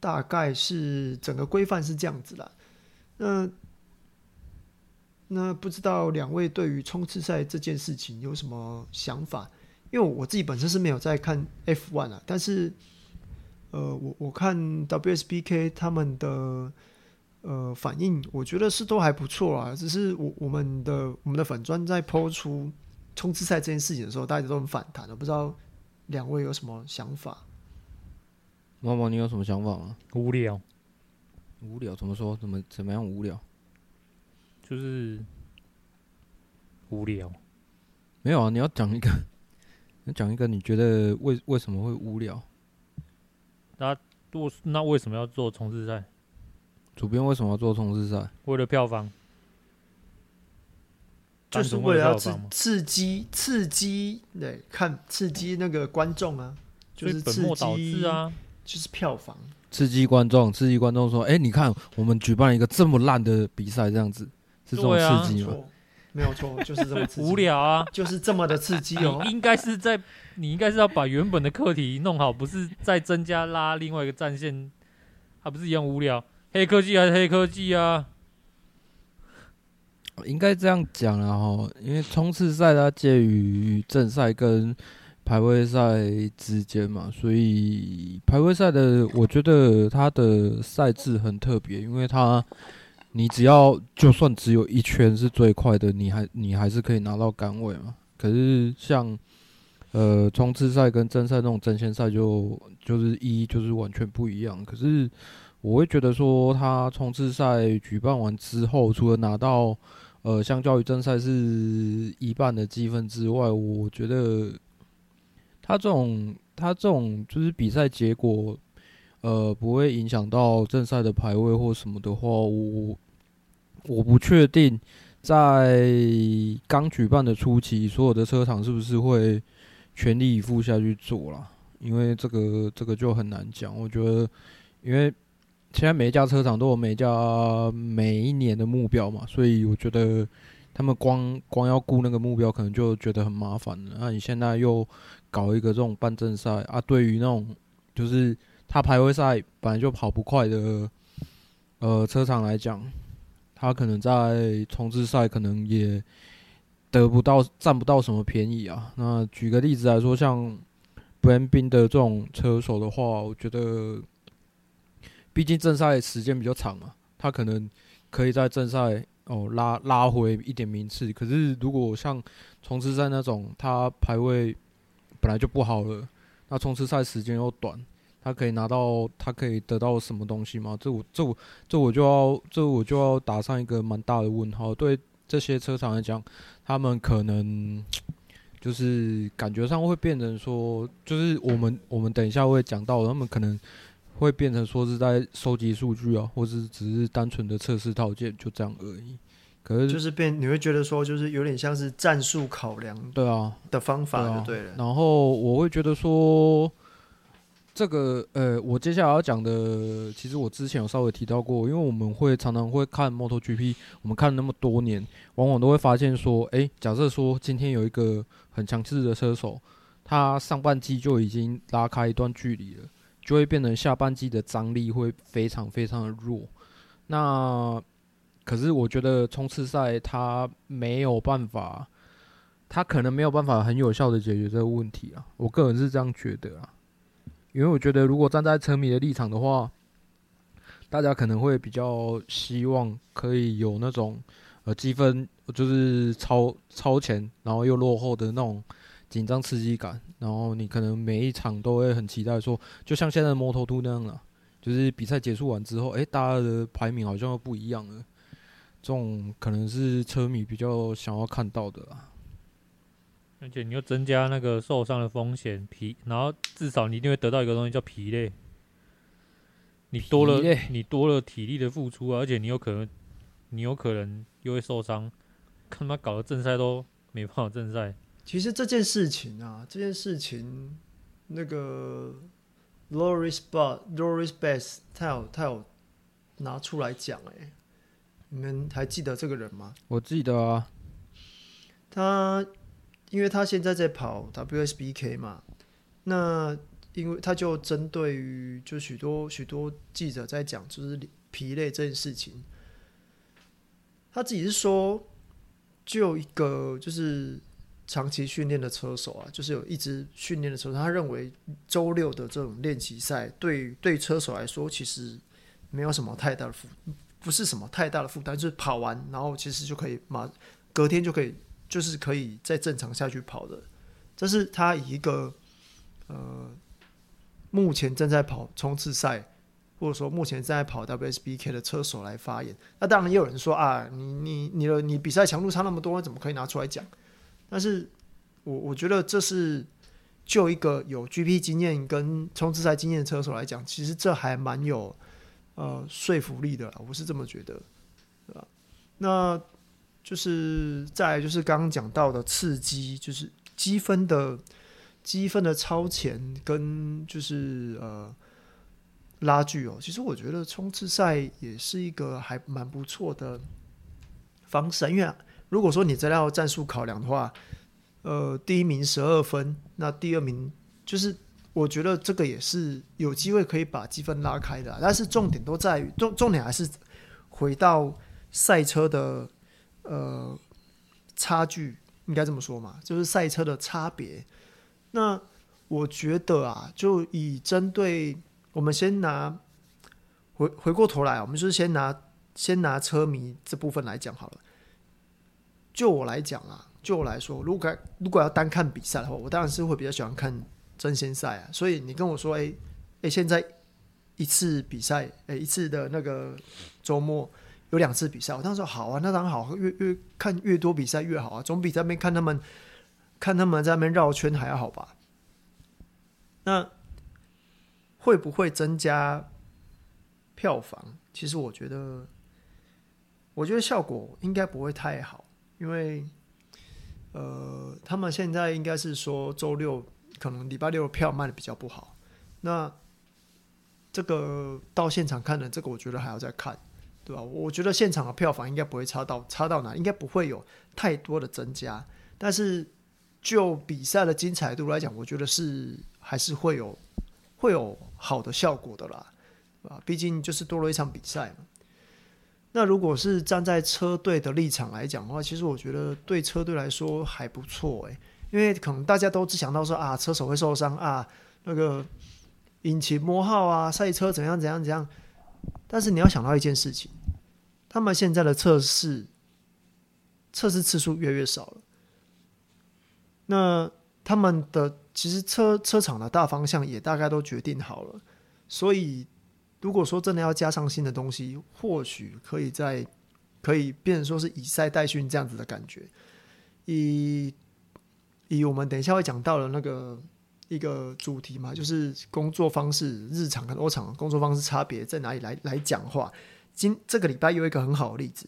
[0.00, 2.50] 大概是整个规范是这样子啦。
[3.18, 3.50] 那
[5.28, 9.50] 那不知道两位对于冲刺赛这件事情有什么想法？
[9.90, 12.72] 因为我自己本身是没有在看 F1 啊，但是，
[13.70, 14.56] 呃，我我看
[14.88, 16.72] WSBK 他们的
[17.46, 19.74] 呃反应，我觉得是都还不错啊。
[19.74, 22.70] 只是我我们的我们的粉砖在抛出
[23.14, 25.54] 冲刺赛这件事情的时候，大家都很反弹，我不知道
[26.06, 27.44] 两位有什么想法？
[28.80, 29.96] 毛毛，你有什么想法吗？
[30.14, 30.60] 无聊，
[31.62, 32.36] 无聊怎么说？
[32.36, 33.40] 怎么怎么样无聊？
[34.62, 35.24] 就是
[36.90, 37.32] 无聊。
[38.22, 39.08] 没有啊，你要讲一个。
[40.04, 42.40] 那讲一个，你觉得为为什么会无聊？
[43.76, 43.92] 那
[44.32, 46.04] 为那为什么要做冲刺赛？
[46.96, 48.28] 主编为什么要做冲刺赛？
[48.46, 49.08] 为了票房，
[51.50, 56.54] 就是为了要刺刺激刺激，对，看刺激那个观众啊，
[56.96, 58.32] 就是刺激啊，
[58.64, 59.36] 就是票房，
[59.70, 64.24] 刺激观众，刺激观众说，哎、欸，你看我们举办一个这么烂的比赛，这样子
[64.68, 65.54] 是这种刺激吗？
[66.12, 69.22] 没有错，就是这么刺激无聊啊，就是这么的刺激哦。
[69.26, 70.00] 应该是在，
[70.36, 74.72] 你应该是要把原本的课题弄好，不是再增加拉另外一个战线，
[75.40, 76.24] 还不是一样无聊？
[76.52, 78.06] 黑科技还是黑科技啊？
[80.24, 84.74] 应该这样讲了哈，因为冲刺赛它介于正赛跟
[85.24, 86.04] 排位赛
[86.36, 92.44] 之间嘛，所以排位赛的我觉得它的赛制很特别，因为它。
[93.12, 97.94] 你只要就算只有一圈是最快的，你还你还是可以拿到杆位嘛。
[98.18, 99.18] 可是像
[99.92, 104.62] 呃冲刺赛跟正赛那种争先赛就就是一就是完全不一样。
[104.66, 105.10] 可是
[105.66, 109.76] 我会觉得说，他冲刺赛举办完之后，除了拿到
[110.22, 114.52] 呃相较于正赛是一半的积分之外，我觉得
[115.60, 118.56] 他这种他这种就是比赛结果
[119.22, 122.96] 呃不会影响到正赛的排位或什么的话，我。
[123.88, 124.80] 我不确定，
[125.22, 125.88] 在
[126.66, 129.40] 刚举办的初期，所有的车厂是不是会
[129.94, 131.48] 全力以赴下去做啦？
[131.78, 133.78] 因为这个这个就很难讲。
[133.78, 134.28] 我觉得，
[134.82, 135.12] 因为
[135.72, 140.26] 现在每一家车厂都有每一家每一年的目标嘛，所以我觉得
[140.72, 143.96] 他们光光要顾那个目标，可能就觉得很麻烦了。
[143.98, 144.86] 那你现在又
[145.30, 146.80] 搞一个这种半正赛啊？
[146.80, 147.54] 对于那种
[147.94, 150.90] 就是他排位赛本来就跑不快的
[151.78, 152.82] 呃车厂来讲。
[153.58, 156.04] 他可能在冲刺赛可能也
[156.90, 158.92] 得不到、占不到什么便宜啊。
[158.96, 160.54] 那举个例子来说，像
[161.22, 163.98] b r a n b i n 的这种车手的话，我觉得，
[165.36, 167.68] 毕竟正赛时间比较长嘛，他可能
[168.08, 171.12] 可以在正赛哦拉拉回一点名次。
[171.12, 172.22] 可是如果像
[172.62, 174.56] 冲刺赛那种，他排位
[175.20, 176.08] 本来就不好了，
[176.48, 177.78] 那冲刺赛时间又短。
[178.22, 180.74] 他可以拿到，他可以得到什么东西吗？
[180.80, 181.36] 这我这我
[181.68, 184.74] 这我就要这我就要打上一个蛮大的问号。
[184.74, 186.20] 对这些车厂来讲，
[186.64, 187.84] 他们可能
[188.58, 193.60] 就是感觉上会变成说，就是我们我们等一下会讲到，他们可能
[194.18, 199.18] 会变成说是在收集数据啊，或是只是单纯的测试套件，就这样而已。
[199.62, 204.74] 可是就是变，你会觉得说，就是有点像是战术考量，对啊的方法就对了。
[204.76, 206.70] 然后我会觉得说。
[207.78, 219.60] 这个呃，我接下来要讲的，其实我之前有稍微提到过，因为我们会常常会看 MotoGP，我们看了那么多年，往往都会发现说，诶，假设说今天有一个很强势的车手，
[220.02, 222.84] 他上半季就已经拉开一段距离了，
[223.26, 226.42] 就会变成下半季的张力会非常非常的弱。
[227.08, 227.82] 那
[228.44, 231.88] 可是我觉得冲刺赛它没有办法，
[232.68, 236.72] 它可能没有办法很有效的解决这个问题啊，我个人是这样觉得啊。
[237.52, 239.68] 因为我觉得，如果站在车迷的立场的话，
[240.88, 244.22] 大家可能会比较希望可以有那种
[244.62, 248.62] 呃积分就是超超前，然后又落后的那种
[249.16, 249.98] 紧张刺激感。
[250.18, 254.22] 然后你可能每一场都会很期待说，就像现在的 Moto2 那样了，
[254.60, 258.04] 就是比赛结束完之后，哎，大家的排名好像又不一样了。
[258.82, 262.10] 这种可能是车迷比较想要看到的啦。
[263.40, 268.32] 而且你又增加那个受伤的风险，疲，然后至少你一定会得到一个东西叫疲累。
[269.90, 272.88] 你多了，你多了体力的付出啊，而且你有可能，
[273.50, 275.10] 你有可能又会受伤，
[275.68, 277.94] 看他妈搞得正赛都没办法正赛。
[278.26, 280.76] 其实这件事情啊，这件事情，
[281.28, 282.14] 那个
[282.90, 285.64] Loris b u t Loris Bass 他有他有
[286.38, 287.52] 拿出来讲哎，
[288.28, 289.74] 你们还记得这个人吗？
[289.88, 290.70] 我记得啊，
[291.88, 292.44] 他。
[293.10, 295.40] 因为他现在在跑 WSBK 嘛，
[296.02, 296.58] 那
[296.92, 300.98] 因为他就针对于就许多许多记者在讲，就是
[301.30, 302.42] 疲累这件事情，
[304.10, 305.06] 他自己是说，
[305.84, 307.38] 就一个就是
[307.86, 311.32] 长期训练的车手啊，就是有一直训练的车手，他认为
[311.66, 315.18] 周六的这种练习赛对对车手来说其实
[315.70, 316.68] 没有什么太大的负，
[317.20, 320.30] 不是什么太大的负担，就是跑完然后其实就可以马
[320.72, 321.34] 隔天就可以。
[321.68, 323.60] 就是可以再正常下去跑的，
[324.16, 325.34] 这是他以一个
[326.06, 326.48] 呃
[327.50, 329.32] 目前正在跑冲刺赛，
[329.80, 332.56] 或者说目前正在跑 WSBK 的车手来发言。
[332.78, 336.86] 那当然也有人说啊，你你你的你比赛强度差那么多，怎么可以拿出来讲？
[337.48, 337.90] 但是
[338.44, 339.64] 我我觉得这是
[340.24, 344.94] 就一个有 GP 经验跟冲刺赛经验的车手来讲，其实这还蛮有
[345.54, 347.60] 呃说服力的，我是这么觉得，
[348.26, 348.46] 对吧？
[348.98, 349.40] 那。
[350.06, 354.38] 就是再就是刚刚讲到的刺激，就是积分的
[355.02, 358.14] 积分的超前跟就是呃
[359.18, 359.78] 拉锯哦。
[359.80, 363.40] 其实我觉得冲刺赛也是一个还蛮不错的
[364.44, 365.12] 方式，因为
[365.48, 367.32] 如果说你真要战术考量的话，
[368.02, 370.52] 呃，第一名十二分，那第二名
[370.84, 371.16] 就是
[371.52, 374.78] 我觉得这个也是有机会可以把积分拉开的。
[374.80, 376.68] 但是重点都在于重重点还是
[377.28, 377.96] 回到
[378.30, 379.28] 赛车的。
[379.88, 380.36] 呃，
[381.14, 384.26] 差距应该这么说嘛，就是赛车的差别。
[384.90, 385.20] 那
[385.68, 388.20] 我觉得啊，就以针对
[388.52, 389.38] 我们先拿
[390.34, 391.96] 回回过头来，我们就是先拿
[392.34, 394.40] 先拿车迷这部分来讲好了。
[395.76, 400.44] 就我来讲啊，就我来说，如果如果要单看比赛的话，我当然是会比较喜欢看
[400.76, 401.48] 争先赛啊。
[401.52, 402.52] 所以你跟我说，哎、
[403.02, 403.44] 哎、现在
[404.16, 406.34] 一次比赛，哎、一次的那个
[406.82, 407.30] 周末。
[407.70, 412.40] 有两次比赛，我当时说好啊，那当然好，越越看越多比赛越好啊，总比在那边看他们
[413.18, 414.94] 看他们在那边绕圈还要好吧？
[416.44, 416.70] 那
[417.98, 419.28] 会不会增加
[420.36, 420.96] 票房？
[421.12, 422.06] 其实我觉得，
[423.34, 425.24] 我觉得效果应该不会太好，
[425.58, 426.04] 因为
[427.12, 429.84] 呃，他们现在应该是说周六
[430.18, 431.96] 可能礼拜六的票卖的比较不好，
[432.40, 432.72] 那
[433.92, 436.58] 这个到现场看的这个，我觉得还要再看。
[437.06, 437.22] 对吧？
[437.22, 441.86] 我觉得现场的票房应该不会差到差到哪，应该不会有太多的增加。
[442.18, 442.68] 但是
[443.22, 446.76] 就比赛的精彩度来讲，我觉得是还是会有
[447.36, 449.12] 会有好的效果的啦，
[449.68, 449.80] 啊？
[449.86, 451.46] 毕竟就是多了一场比赛嘛。
[452.52, 457.98] 那如果是站在车队的立场来讲的话，其实我觉得对车队来说还不错诶，
[458.30, 461.06] 因为可能大家都只想到说啊，车手会受伤啊，
[461.44, 461.84] 那个
[462.62, 464.88] 引擎磨耗啊，赛车怎样怎样怎样。
[465.66, 466.90] 但是你要想到一件事情，
[467.68, 469.06] 他们现在的测试
[470.32, 471.58] 测试次数越来越少了。
[473.26, 473.70] 那
[474.02, 478.00] 他们的其实车车厂的大方向也大概都决定好了，
[478.48, 479.06] 所以
[479.66, 482.86] 如果说真的要加上新的东西，或许可以在
[483.42, 485.82] 可以变成说是以赛代训这样子的感觉。
[486.66, 487.34] 以
[488.28, 490.00] 以我们等一下会讲到的那个
[490.46, 496.12] 一个主题嘛，就是工作方式、日常跟欧场工作方式差别在哪里来来讲话。
[496.54, 498.24] 今这个礼拜有一个很好的例子，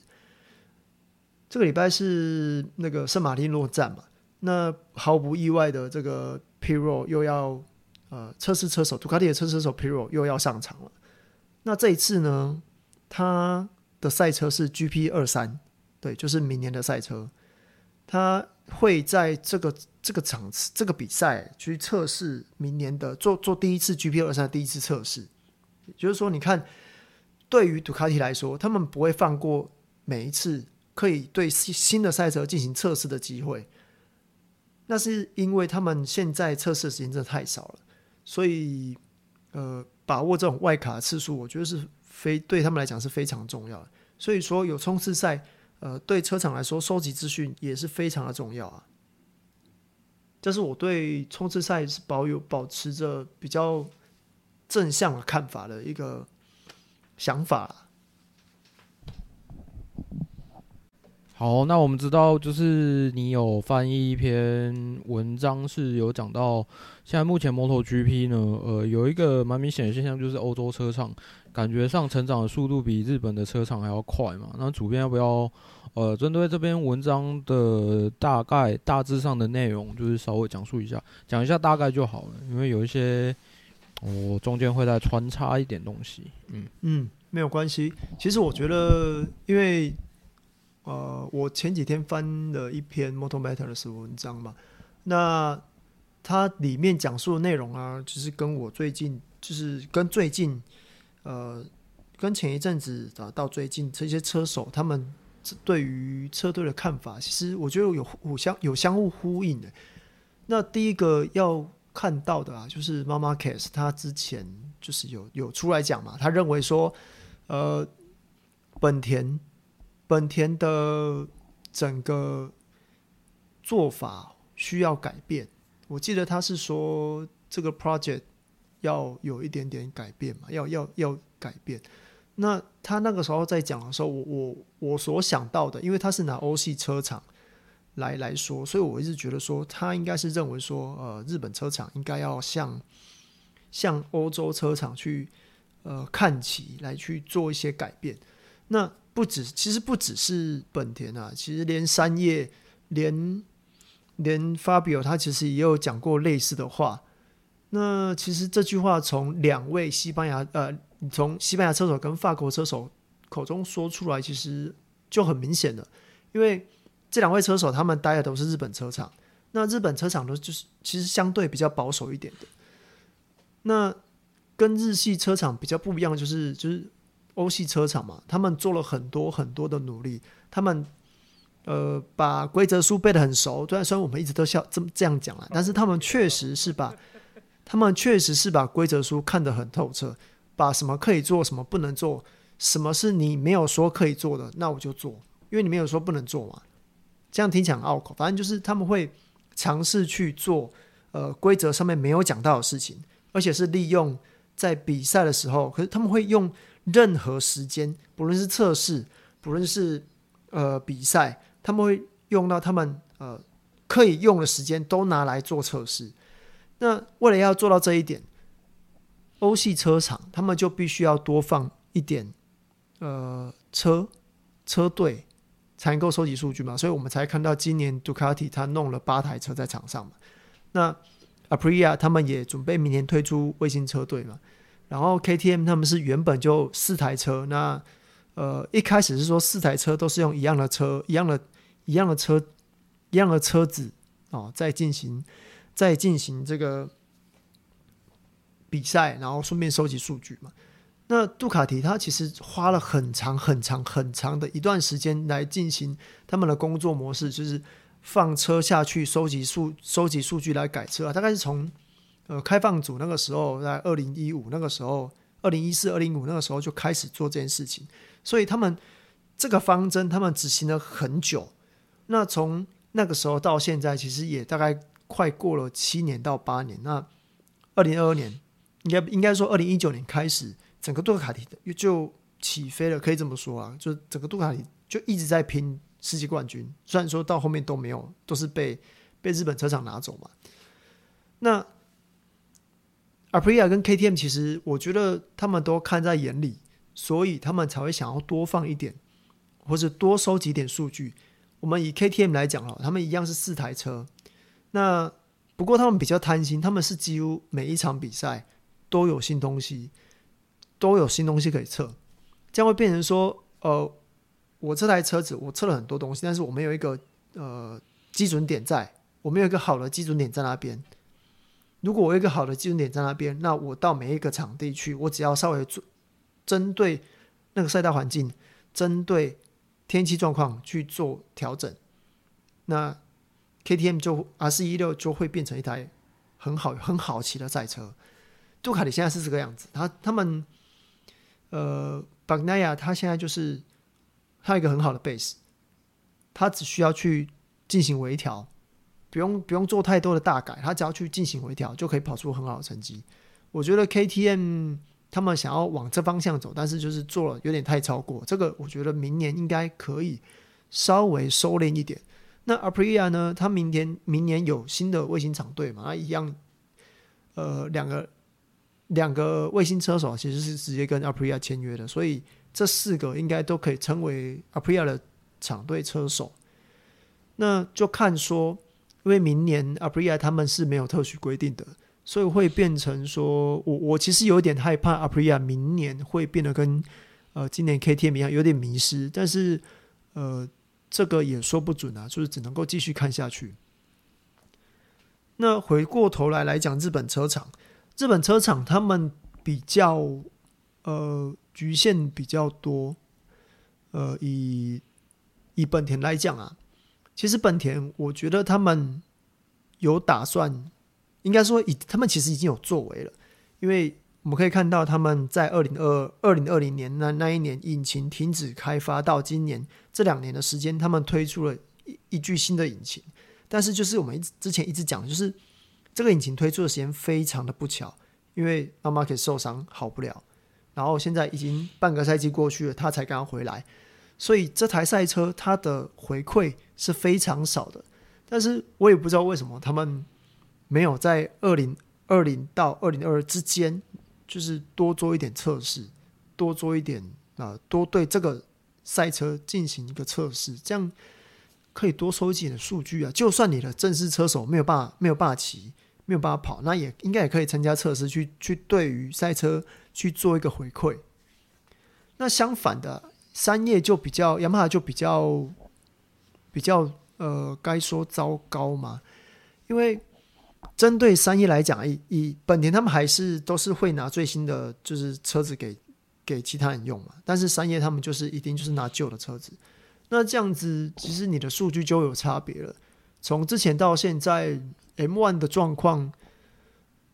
[1.48, 4.02] 这个礼拜是那个圣马力诺站嘛，
[4.40, 7.62] 那毫不意外的，这个 Piro 又要
[8.08, 10.90] 呃测试车手，杜卡迪的测试车手 Piro 又要上场了。
[11.68, 12.62] 那这一次呢，
[13.10, 13.68] 他
[14.00, 15.60] 的赛车是 GP 二三，
[16.00, 17.30] 对，就是明年的赛车，
[18.06, 25.28] 他会在这个这个场次这个比赛去测试明年的做做第一次 GP 二三第一次测试，
[25.84, 26.64] 也就是说，你看，
[27.50, 29.70] 对于杜卡迪来说，他们不会放过
[30.06, 33.68] 每一次可以对新的赛车进行测试的机会，
[34.86, 37.80] 那是因为他们现在测试的时间真的太少了，
[38.24, 38.96] 所以
[39.52, 39.84] 呃。
[40.08, 43.88] 把握这种外卡的次数，我觉得是非对他们来讲是非常重要的。
[44.18, 45.44] 所以说，有冲刺赛，
[45.80, 48.86] 呃，对车厂来说，收集资讯也是非常的重要啊。
[50.40, 53.86] 这是我对冲刺赛是保有保持着比较
[54.66, 56.26] 正向的看法的一个
[57.18, 57.87] 想法。
[61.38, 66.66] 好，那我们知道，就是你有翻译一篇文章，是有讲到
[67.04, 71.14] 现在目前 MotoGP 呢，呃，有一个蛮明显的现象，就是欧洲车厂
[71.52, 74.50] 感觉上成长的速度比日本的车厂还要快嘛。
[74.58, 75.48] 那主编要不要
[75.94, 83.32] 呃，针对这篇文章的大概大致上的内容，就是稍微讲述一下，讲一下大概就好了，因为有一些
[84.02, 86.24] 我中间会再穿插一点东西。
[86.52, 87.92] 嗯嗯，没有关系。
[88.18, 89.94] 其实我觉得，因为
[90.88, 94.54] 呃，我前几天翻了一篇 Moto Matters 的文章嘛，
[95.02, 95.60] 那
[96.22, 100.62] 它里面讲述的内容啊，就是跟我最近，就是跟最近，
[101.24, 101.62] 呃，
[102.16, 105.12] 跟前一阵子啊到最近这些车手他们
[105.62, 109.70] 对于车队的看法，其实我觉得有互相有相互呼应的。
[110.46, 114.46] 那第一个要看到的啊，就是 Marc Marquez 他之前
[114.80, 116.90] 就是有有出来讲嘛，他认为说，
[117.48, 117.86] 呃，
[118.80, 119.38] 本田。
[120.08, 121.28] 本田的
[121.70, 122.50] 整个
[123.62, 125.46] 做法需要改变。
[125.86, 128.22] 我记得他是说这个 project
[128.80, 131.80] 要有一点点改变嘛，要要要改变。
[132.36, 137.22] 那他那个时候在讲的时候，我我我所想到的，因为他是拿欧系车厂
[137.96, 142.80] 来来说，所以我一直觉得说他应该是认为说，呃，日本车厂应该要向
[143.70, 145.28] 向欧洲车厂去
[145.82, 148.16] 呃看齐，来去做一些改变。
[148.68, 152.48] 那不止，其实不只是本田啊，其实连三叶、
[152.90, 153.42] 连
[154.14, 157.02] 连 Fabio 他其实也有讲过类似的话。
[157.70, 160.72] 那其实这句话从两位西班牙呃，
[161.10, 162.88] 从西班牙车手跟法国车手
[163.28, 164.72] 口中说出来，其实
[165.10, 165.84] 就很明显了。
[166.30, 166.68] 因为
[167.10, 169.12] 这两位车手他们待的都是日本车厂，
[169.50, 172.46] 那日本车厂都就是其实相对比较保守一点的。
[173.62, 173.92] 那
[174.54, 176.88] 跟日系车厂比较不一样，就是就是。
[177.38, 180.20] 欧系车厂嘛，他们做了很多很多的努力，
[180.50, 180.84] 他们
[181.66, 183.64] 呃把规则书背得很熟。
[183.68, 186.92] 虽然虽然我们一直都笑这么这样讲啊，但是他们确实是把
[187.64, 190.16] 他们确实是把规则书看得很透彻，
[190.56, 192.24] 把什么可以做，什么不能做，
[192.58, 195.12] 什么是你没有说可以做的，那我就做，
[195.50, 196.60] 因为你没有说不能做嘛。
[197.30, 199.08] 这样听起来很拗口，反正就是他们会
[199.54, 200.68] 尝试去做
[201.12, 204.18] 呃规则上面没有讲到的事情，而且是利用
[204.56, 206.50] 在比赛的时候，可是他们会用。
[206.92, 209.04] 任何时间，不论是测试，
[209.40, 210.06] 不论是
[210.50, 213.40] 呃比赛，他们会用到他们呃
[213.86, 216.12] 可以用的时间，都拿来做测试。
[216.78, 218.22] 那为了要做到这一点，
[219.40, 222.32] 欧系车厂他们就必须要多放一点
[223.00, 224.08] 呃车
[224.64, 225.26] 车队，
[225.76, 226.76] 才能够收集数据嘛。
[226.76, 230.12] 所以我们才看到今年杜卡迪他弄了八台车在场上嘛。
[230.72, 230.94] 那
[231.48, 234.38] Aprilia 他们也准备明年推出卫星车队嘛。
[234.88, 237.82] 然后 KTM 他们是原本就四台车，那
[238.34, 241.38] 呃一开始是说四台车都是用一样的车、一样的、
[241.84, 242.42] 一样的车、
[243.10, 243.92] 一样的车子
[244.30, 245.22] 哦，在进行
[245.74, 246.88] 在进行这个
[248.70, 250.50] 比赛，然后顺便收集数据嘛。
[251.08, 255.96] 那杜卡迪他其实花了很长很长很长的一段时间来进行
[256.26, 257.60] 他们的工作模式，就是
[258.00, 261.70] 放车下去收集数收集数据来改车，大概是从。
[262.28, 265.10] 呃，开放组那个时候在二零一五那个时候，
[265.42, 267.88] 二零一四、二零一五那个时候就开始做这件事情，
[268.22, 268.76] 所以他们
[269.36, 271.50] 这个方针他们执行了很久。
[272.06, 276.78] 那从那个时候到现在，其实也大概快过了七年到八年。
[276.82, 277.06] 那
[277.74, 278.40] 二零二二年，
[278.82, 286.70] 应该应该说二零一九年开始，整个杜卡迪就起飞了，可以这么说啊，就整个杜卡迪就一直在拼世界冠军。
[286.84, 288.78] 虽然说到后面都没有，都是被
[289.22, 290.28] 被日本车厂拿走嘛。
[291.38, 291.64] 那
[293.32, 296.58] Aprilia 跟 KTM 其实我觉得他们都看在眼里，
[296.94, 298.94] 所以他们才会想要多放一点，
[299.58, 301.14] 或者多收集点数据。
[301.60, 304.06] 我们以 KTM 来讲哦，他们一样是四台车，
[304.70, 305.12] 那
[305.56, 308.46] 不过他们比较贪心，他们是几乎每一场比赛
[308.88, 309.90] 都有新东西，
[310.78, 311.96] 都有新东西可以测，
[312.52, 313.92] 这样会变成说，呃，
[314.60, 316.98] 我这台车子我测了很多东西，但是我没有一个
[317.34, 317.78] 呃
[318.12, 320.82] 基准点在，我没有一个好的基准点在那边。
[321.80, 325.82] 如果我有一个好的基准点在那边，那我到每一个场地去，我只要稍微做
[326.44, 327.00] 针对
[327.54, 328.32] 那个赛道环境，
[328.74, 329.38] 针对
[329.86, 331.72] 天气状况去做调整，
[332.66, 332.98] 那
[333.64, 335.88] KTM 就 R416 就会变成一台
[336.36, 337.94] 很好很好骑的赛车。
[338.60, 340.44] 杜卡迪现在是这个样子，他他们
[341.50, 343.62] 呃，Bagnaia 他现在就是
[344.42, 345.34] 他有一个很好的 base，
[346.34, 347.28] 他只需要去
[347.68, 348.48] 进行微调。
[349.10, 353.02] 不用不用做太多的大改，他只要去进行微调，就可以跑出很好的成绩。
[353.50, 354.76] 我觉得 KTM
[355.10, 358.54] 他们想要往这方向走，但是就是做了有点太超过这个。
[358.58, 360.20] 我觉得明年应该可以
[360.68, 361.98] 稍微收敛一点。
[362.44, 363.32] 那 Aprilia 呢？
[363.32, 365.84] 他明年明年有新的卫星厂队嘛？
[365.84, 366.34] 他一样，
[367.34, 368.08] 呃，两个
[368.88, 375.00] 两个卫星车手其实是直接跟 Aprilia 签约的，所以这四个应该都可以称为 Aprilia 的
[375.40, 376.30] 厂队车手。
[377.36, 378.58] 那就看说。
[379.08, 381.66] 因为明年 apria 他们是没有特许规定的，
[382.04, 386.82] 所以会变成说，我我其实有点害怕 apria 明年会变得跟
[387.32, 389.58] 呃今年 KTM 一样有点迷失，但是
[390.12, 390.46] 呃
[390.90, 393.54] 这个也说不准啊，就是只能够继续看下去。
[395.38, 397.48] 那回过头来来讲，日本车厂，
[397.96, 399.10] 日本车厂他们
[399.42, 400.06] 比较
[400.84, 402.94] 呃局限比较多，
[403.92, 404.82] 呃以
[405.54, 406.58] 以本田来讲啊。
[407.18, 409.02] 其实本田，我觉得他们
[409.80, 410.70] 有打算，
[411.22, 413.12] 应该说，已他们其实已经有作为了，
[413.58, 423.02] 因为我们可以看到他们在二零二二零二零年那那一年引擎停止开发到今年这两年的时间，他们推出了一一具新的引擎，
[423.48, 425.34] 但是就是我们之前一直讲，就是
[425.92, 427.92] 这个引擎推出的时间非常的不巧，
[428.34, 430.22] 因为阿马克受伤好不了，
[430.72, 433.64] 然后现在已经半个赛季过去了，他才刚刚回来。
[434.18, 437.84] 所以这台赛车它的回馈是非常少的，
[438.28, 440.04] 但是我也不知道为什么他们
[440.66, 441.76] 没有在二零
[442.08, 443.80] 二零到二零二二之间，
[444.26, 445.86] 就是多做一点测试，
[446.34, 447.00] 多做一点
[447.36, 448.42] 啊、多对这个
[448.82, 450.90] 赛车进行一个测试，这样
[451.72, 453.12] 可以多收集点数据啊。
[453.12, 455.72] 就算你的正式车手没有办法没有办法骑，
[456.06, 460.98] 没有办法跑，那也应该也可以参加测试，去去对于赛车去做一个回馈。
[462.16, 463.12] 那相反的。
[463.40, 465.48] 三叶就比较，雅马哈就比较
[466.50, 469.00] 比较呃，该说糟糕嘛？
[469.68, 470.00] 因为
[470.76, 475.76] 针对三叶来讲，以以本田他们还是都是会拿最新的就是车子给
[476.26, 479.52] 给其他人用嘛，但是三叶他们就是一定就是拿旧的车子。
[480.08, 482.74] 那这样子，其实你的数据就有差别了。
[483.22, 484.60] 从之前到现在
[484.96, 486.12] ，M1 的状况，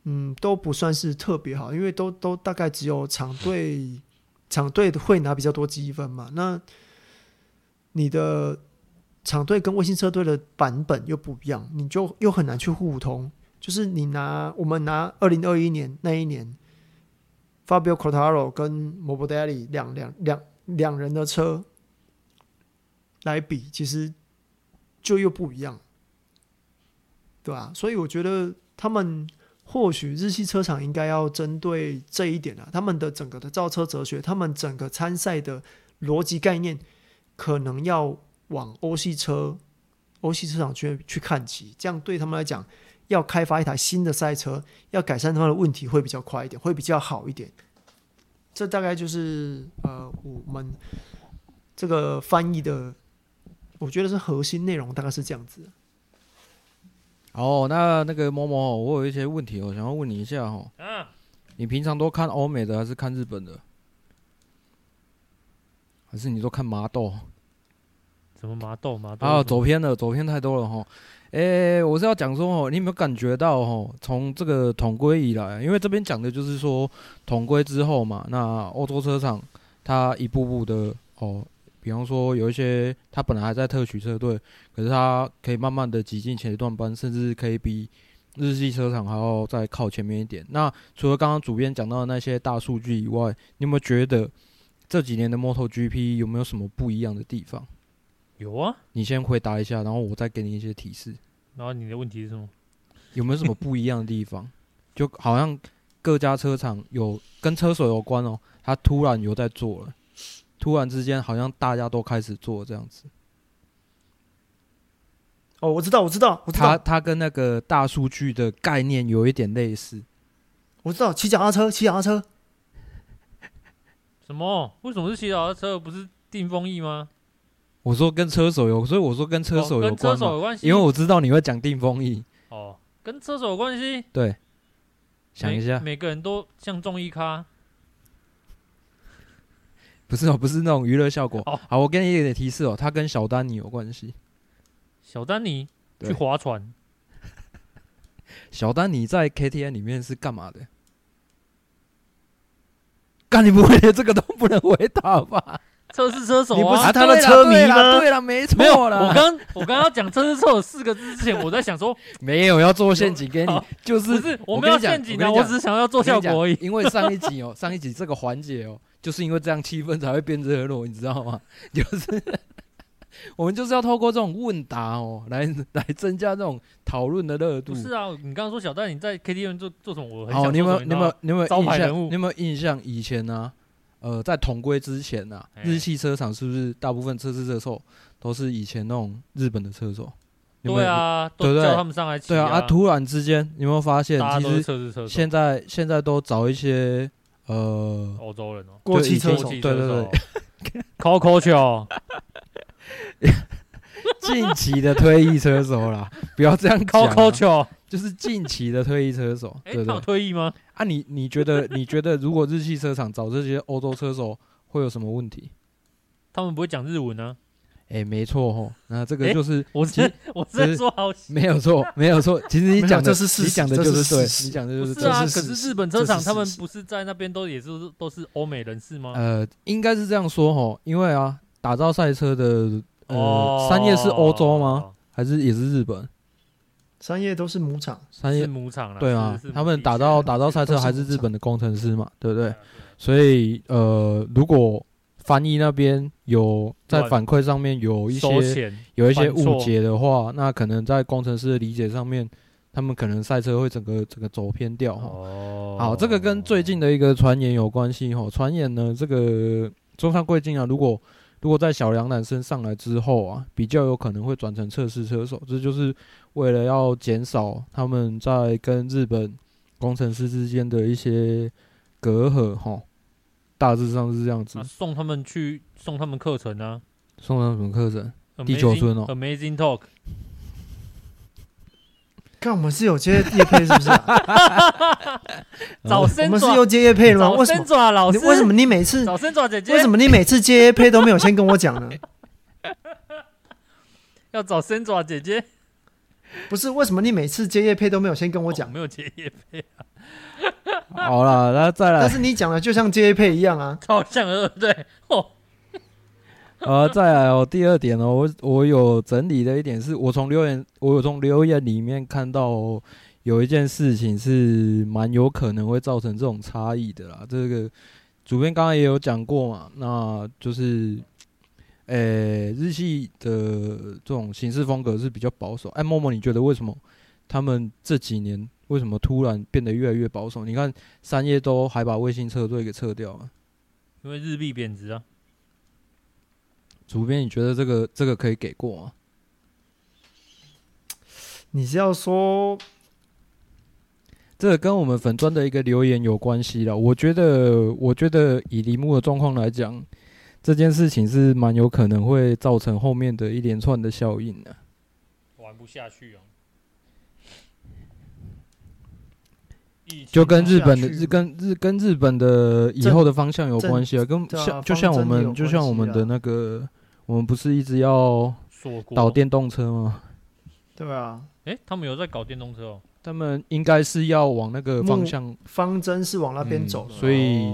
[0.04, 4.00] 嗯，都不算是特别好，因为都都大概只有厂队。
[4.54, 6.30] 厂队会拿比较多积分嘛？
[6.32, 6.60] 那
[7.90, 8.56] 你的
[9.24, 13.32] 厂队跟卫星车队的版本又不一样，你就又很难去互通。
[13.58, 16.56] 就是你拿我们拿二零二一年那一年
[17.66, 21.64] ，Fabio Quartaro 跟 Morbidelli 两两两两人的车
[23.24, 24.14] 来比，其实
[25.02, 25.80] 就又不一样，
[27.42, 27.72] 对吧？
[27.74, 29.26] 所以我觉得他们。
[29.64, 35.62] 或许日系车厂应该要针对这一点啊，他们的整个的造车哲学，他们整个参赛的
[36.00, 36.78] 逻辑概念，
[37.34, 38.16] 可能要
[38.48, 39.58] 往欧系车、
[40.20, 42.64] 欧系车厂去去看齐，这样对他们来讲，
[43.08, 47.50] 要开发一台新的赛车，要改善他们的问题会比较快一点，会比较好一点。
[48.52, 50.72] 这大概就是呃，我们
[51.74, 52.94] 这个翻译的，
[53.78, 55.68] 我觉得是核心内容，大概是这样子。
[57.34, 60.64] 哦，那那个某某，我有一些问题，我想要问你一下哈。
[60.78, 61.06] 嗯。
[61.56, 63.58] 你平常都看欧美的还是看日本的？
[66.06, 67.12] 还是你都看麻豆？
[68.40, 68.98] 什么麻豆？
[68.98, 69.26] 麻豆？
[69.26, 70.84] 啊，走偏了，走偏太多了哈。
[71.30, 73.92] 诶、欸，我是要讲说哦，你有没有感觉到哦？
[74.00, 76.88] 从这个统规以来，因为这边讲的就是说
[77.26, 79.42] 统规之后嘛，那欧洲车厂
[79.82, 81.44] 它一步步的哦。
[81.84, 84.40] 比方说，有一些他本来还在特许车队，
[84.74, 87.86] 可是他可以慢慢的挤进前段班，甚至可以比
[88.36, 90.42] 日系车厂还要再靠前面一点。
[90.48, 94.30] 那除了刚刚主编讲到的那些大数据以外，你有没有觉得
[94.88, 97.66] 这几年的 MotoGP 有没有什么不一样的地方？
[98.38, 101.14] 有啊，你先回答一下，然后我再给你一些提示。
[101.54, 102.48] 然后你的问题是什么？
[103.12, 104.50] 有没有什么不一样的地方？
[104.94, 105.58] 就好像
[106.00, 109.94] 各家车厂有跟车手有关哦，他突然有在做了，
[110.64, 113.04] 突然之间好像大家都开始做这样子。
[115.60, 120.02] 哦，我知道，我知道，我知道，他他跟那个大数据的概念有一点类似。
[120.82, 122.24] 我知道，骑脚踏车，骑脚踏车。
[124.26, 124.74] 什么？
[124.80, 127.10] 为什么是骑脚踏车，不是定风翼吗？
[127.82, 132.24] 我说跟车手有，所以我说跟车手有关，哦、跟车手有关系，因为我知道你会讲定风翼。
[132.48, 134.02] 哦，跟车手有关系。
[134.14, 134.34] 对，
[135.34, 137.44] 想一下，每个人都像综艺咖。
[140.06, 141.42] 不是哦， 不是那种娱乐效果。
[141.46, 144.14] 哦，好，我给你一点提示哦，他跟小丹尼有关系。
[145.02, 145.68] 小丹尼
[146.00, 146.72] 去划船。
[148.50, 150.60] 小丹尼在 KTM 里面是干嘛的？
[153.28, 155.60] 干你不会连这个都不能回答吧？
[155.92, 157.98] 测试车手啊，你不是他的车迷吗？
[157.98, 159.06] 对了，没错了。
[159.08, 166.58] 我刚我刚刚讲测试车手四个字之前，我在想说 没有要做陷阱给你，就是不是我没有陷阱的，我只是想要做效果而已。
[166.60, 171.38] 因为上一集哦，上一集这个环节哦，就是因为这样气氛才会变热络， 你知道吗？
[171.74, 172.24] 就是
[173.36, 177.74] 我们就是要透过这种问答哦，来来增加这种讨论的热度。
[177.74, 180.08] 不是啊，你刚刚说小戴你在 KTV 做做什么？
[180.08, 182.06] 我很好，你有没有你有没有你有没有招牌人物？
[182.08, 182.80] 你有没有印象？
[182.82, 183.52] 以前呢？
[184.00, 187.80] 呃，在统规之前呢、啊，日系车厂是不是大部分测试车手
[188.18, 190.10] 都是以前那种日本的车手？
[190.62, 191.62] 对啊，对不对？
[191.62, 192.20] 叫他们上来啊。
[192.26, 197.10] 对啊，啊，突然之间，你有没有发现，其实现在现在都找一些
[197.46, 201.86] 呃欧洲人哦，过气车手，对对对， Coco 球，
[204.20, 207.66] 近期的退役车手啦， 不要这样，Coco 球。
[207.86, 210.52] 就是近期的退役车手，欸、对对，他有退役吗？
[210.72, 214.36] 啊你，你你觉得你觉得如果日系车厂找这些欧洲车手
[214.66, 215.52] 会有什么问题？
[216.32, 217.36] 他们不会讲日文呢、啊？
[217.88, 222.40] 哎、欸，没错吼，那这个就是、欸、我是我是在说好，没有错，没有错。
[222.48, 225.20] 其实你讲的是事实，你讲的就是对，是你讲的就是是啊。
[225.20, 227.68] 可是日本车厂他们不是在那边都也是
[227.98, 229.12] 都是欧美人士吗？
[229.14, 234.66] 呃，应该是这样说吼，因为啊，打造赛车的呃，三叶是欧洲吗？
[234.66, 236.08] 哦、还是也是日本？
[237.00, 242.54] 三叶都是母厂，三叶母厂对啊，他们打造打造赛车还是日本的工程师嘛，对不对？
[242.96, 244.84] 所以呃，如果
[245.24, 252.28] 翻译那边有在反馈上面有一些有一些误解的话，那可能在工程师的理解上面，
[252.72, 255.08] 他们可能赛车会整个整个走偏掉哈。
[255.08, 258.28] 哦，好，这个跟最近的一个传言有关系哈。
[258.30, 261.00] 传言呢，这个中山贵金啊，如果
[261.40, 265.94] 如果在小梁男生上来之后啊，比较有可能会转成测试车手，这就是
[266.34, 269.34] 为了要减少他们在跟日本
[269.78, 271.50] 工程师之间的一些
[271.98, 272.78] 隔阂哈。
[273.56, 274.58] 大致上是这样子。
[274.58, 276.80] 啊、送他们去送他们课程啊？
[277.20, 279.06] 送他们什么课程？Amazing, 地球村哦。
[279.08, 279.80] Amazing Talk。
[282.40, 285.20] 看我们是有接叶配是不是、啊？
[285.88, 287.30] 找生爪，我们是有接叶配吗？
[287.30, 287.90] 为什么？
[287.92, 289.72] 老师，为什么你每次找生爪姐姐？
[289.72, 291.88] 为什么你每次接叶配都没有先跟我讲呢？
[294.32, 295.42] 要找生爪姐姐？
[296.50, 298.70] 不是，为什么你每次接叶配都没有先跟我讲、哦？
[298.74, 299.86] 没有接叶配啊。
[300.94, 302.00] 好了，那再来。
[302.00, 304.86] 但是你讲的就像接业配一样啊，超像的，对不对？
[305.08, 305.26] 哦。
[306.60, 312.80] 呃，再来哦，第二点哦，我我有整理的一点是，我从留言，我有从留言里面看到
[313.24, 317.26] 有一件事情是蛮有可能会造成这种差异的啦。
[317.28, 317.70] 这个
[318.24, 320.98] 主编刚刚也有讲过嘛，那就是，
[321.86, 323.28] 诶、欸，日系的
[324.02, 325.68] 这种行事风格是比较保守。
[325.70, 326.74] 哎，默默，你觉得为什么
[327.28, 330.44] 他们这几年为什么突然变得越来越保守？
[330.44, 333.30] 你看三叶都还把卫星车队给撤掉了，
[334.02, 335.02] 因为日币贬值啊。
[336.86, 338.92] 主编，你觉得这个这个可以给过吗？
[341.52, 342.58] 你是要说
[344.36, 346.76] 这个跟我们粉砖的一个留言有关系了？
[346.76, 349.82] 我觉得，我觉得以铃木的状况来讲，
[350.42, 354.54] 这件事情是蛮有可能会造成后面的一连串的效应的。
[355.38, 356.20] 玩不下去啊！
[360.06, 366.66] 就跟日本的日跟日跟日本的以后的方向有关系啊，跟像就像我们就像我们的那个，
[367.06, 368.32] 我们不是一直要
[368.94, 370.00] 导电动车吗？
[370.76, 377.44] 对啊，诶，他们有在搞电动车哦，他们应该是要往那个方向，方针是往那边走，所以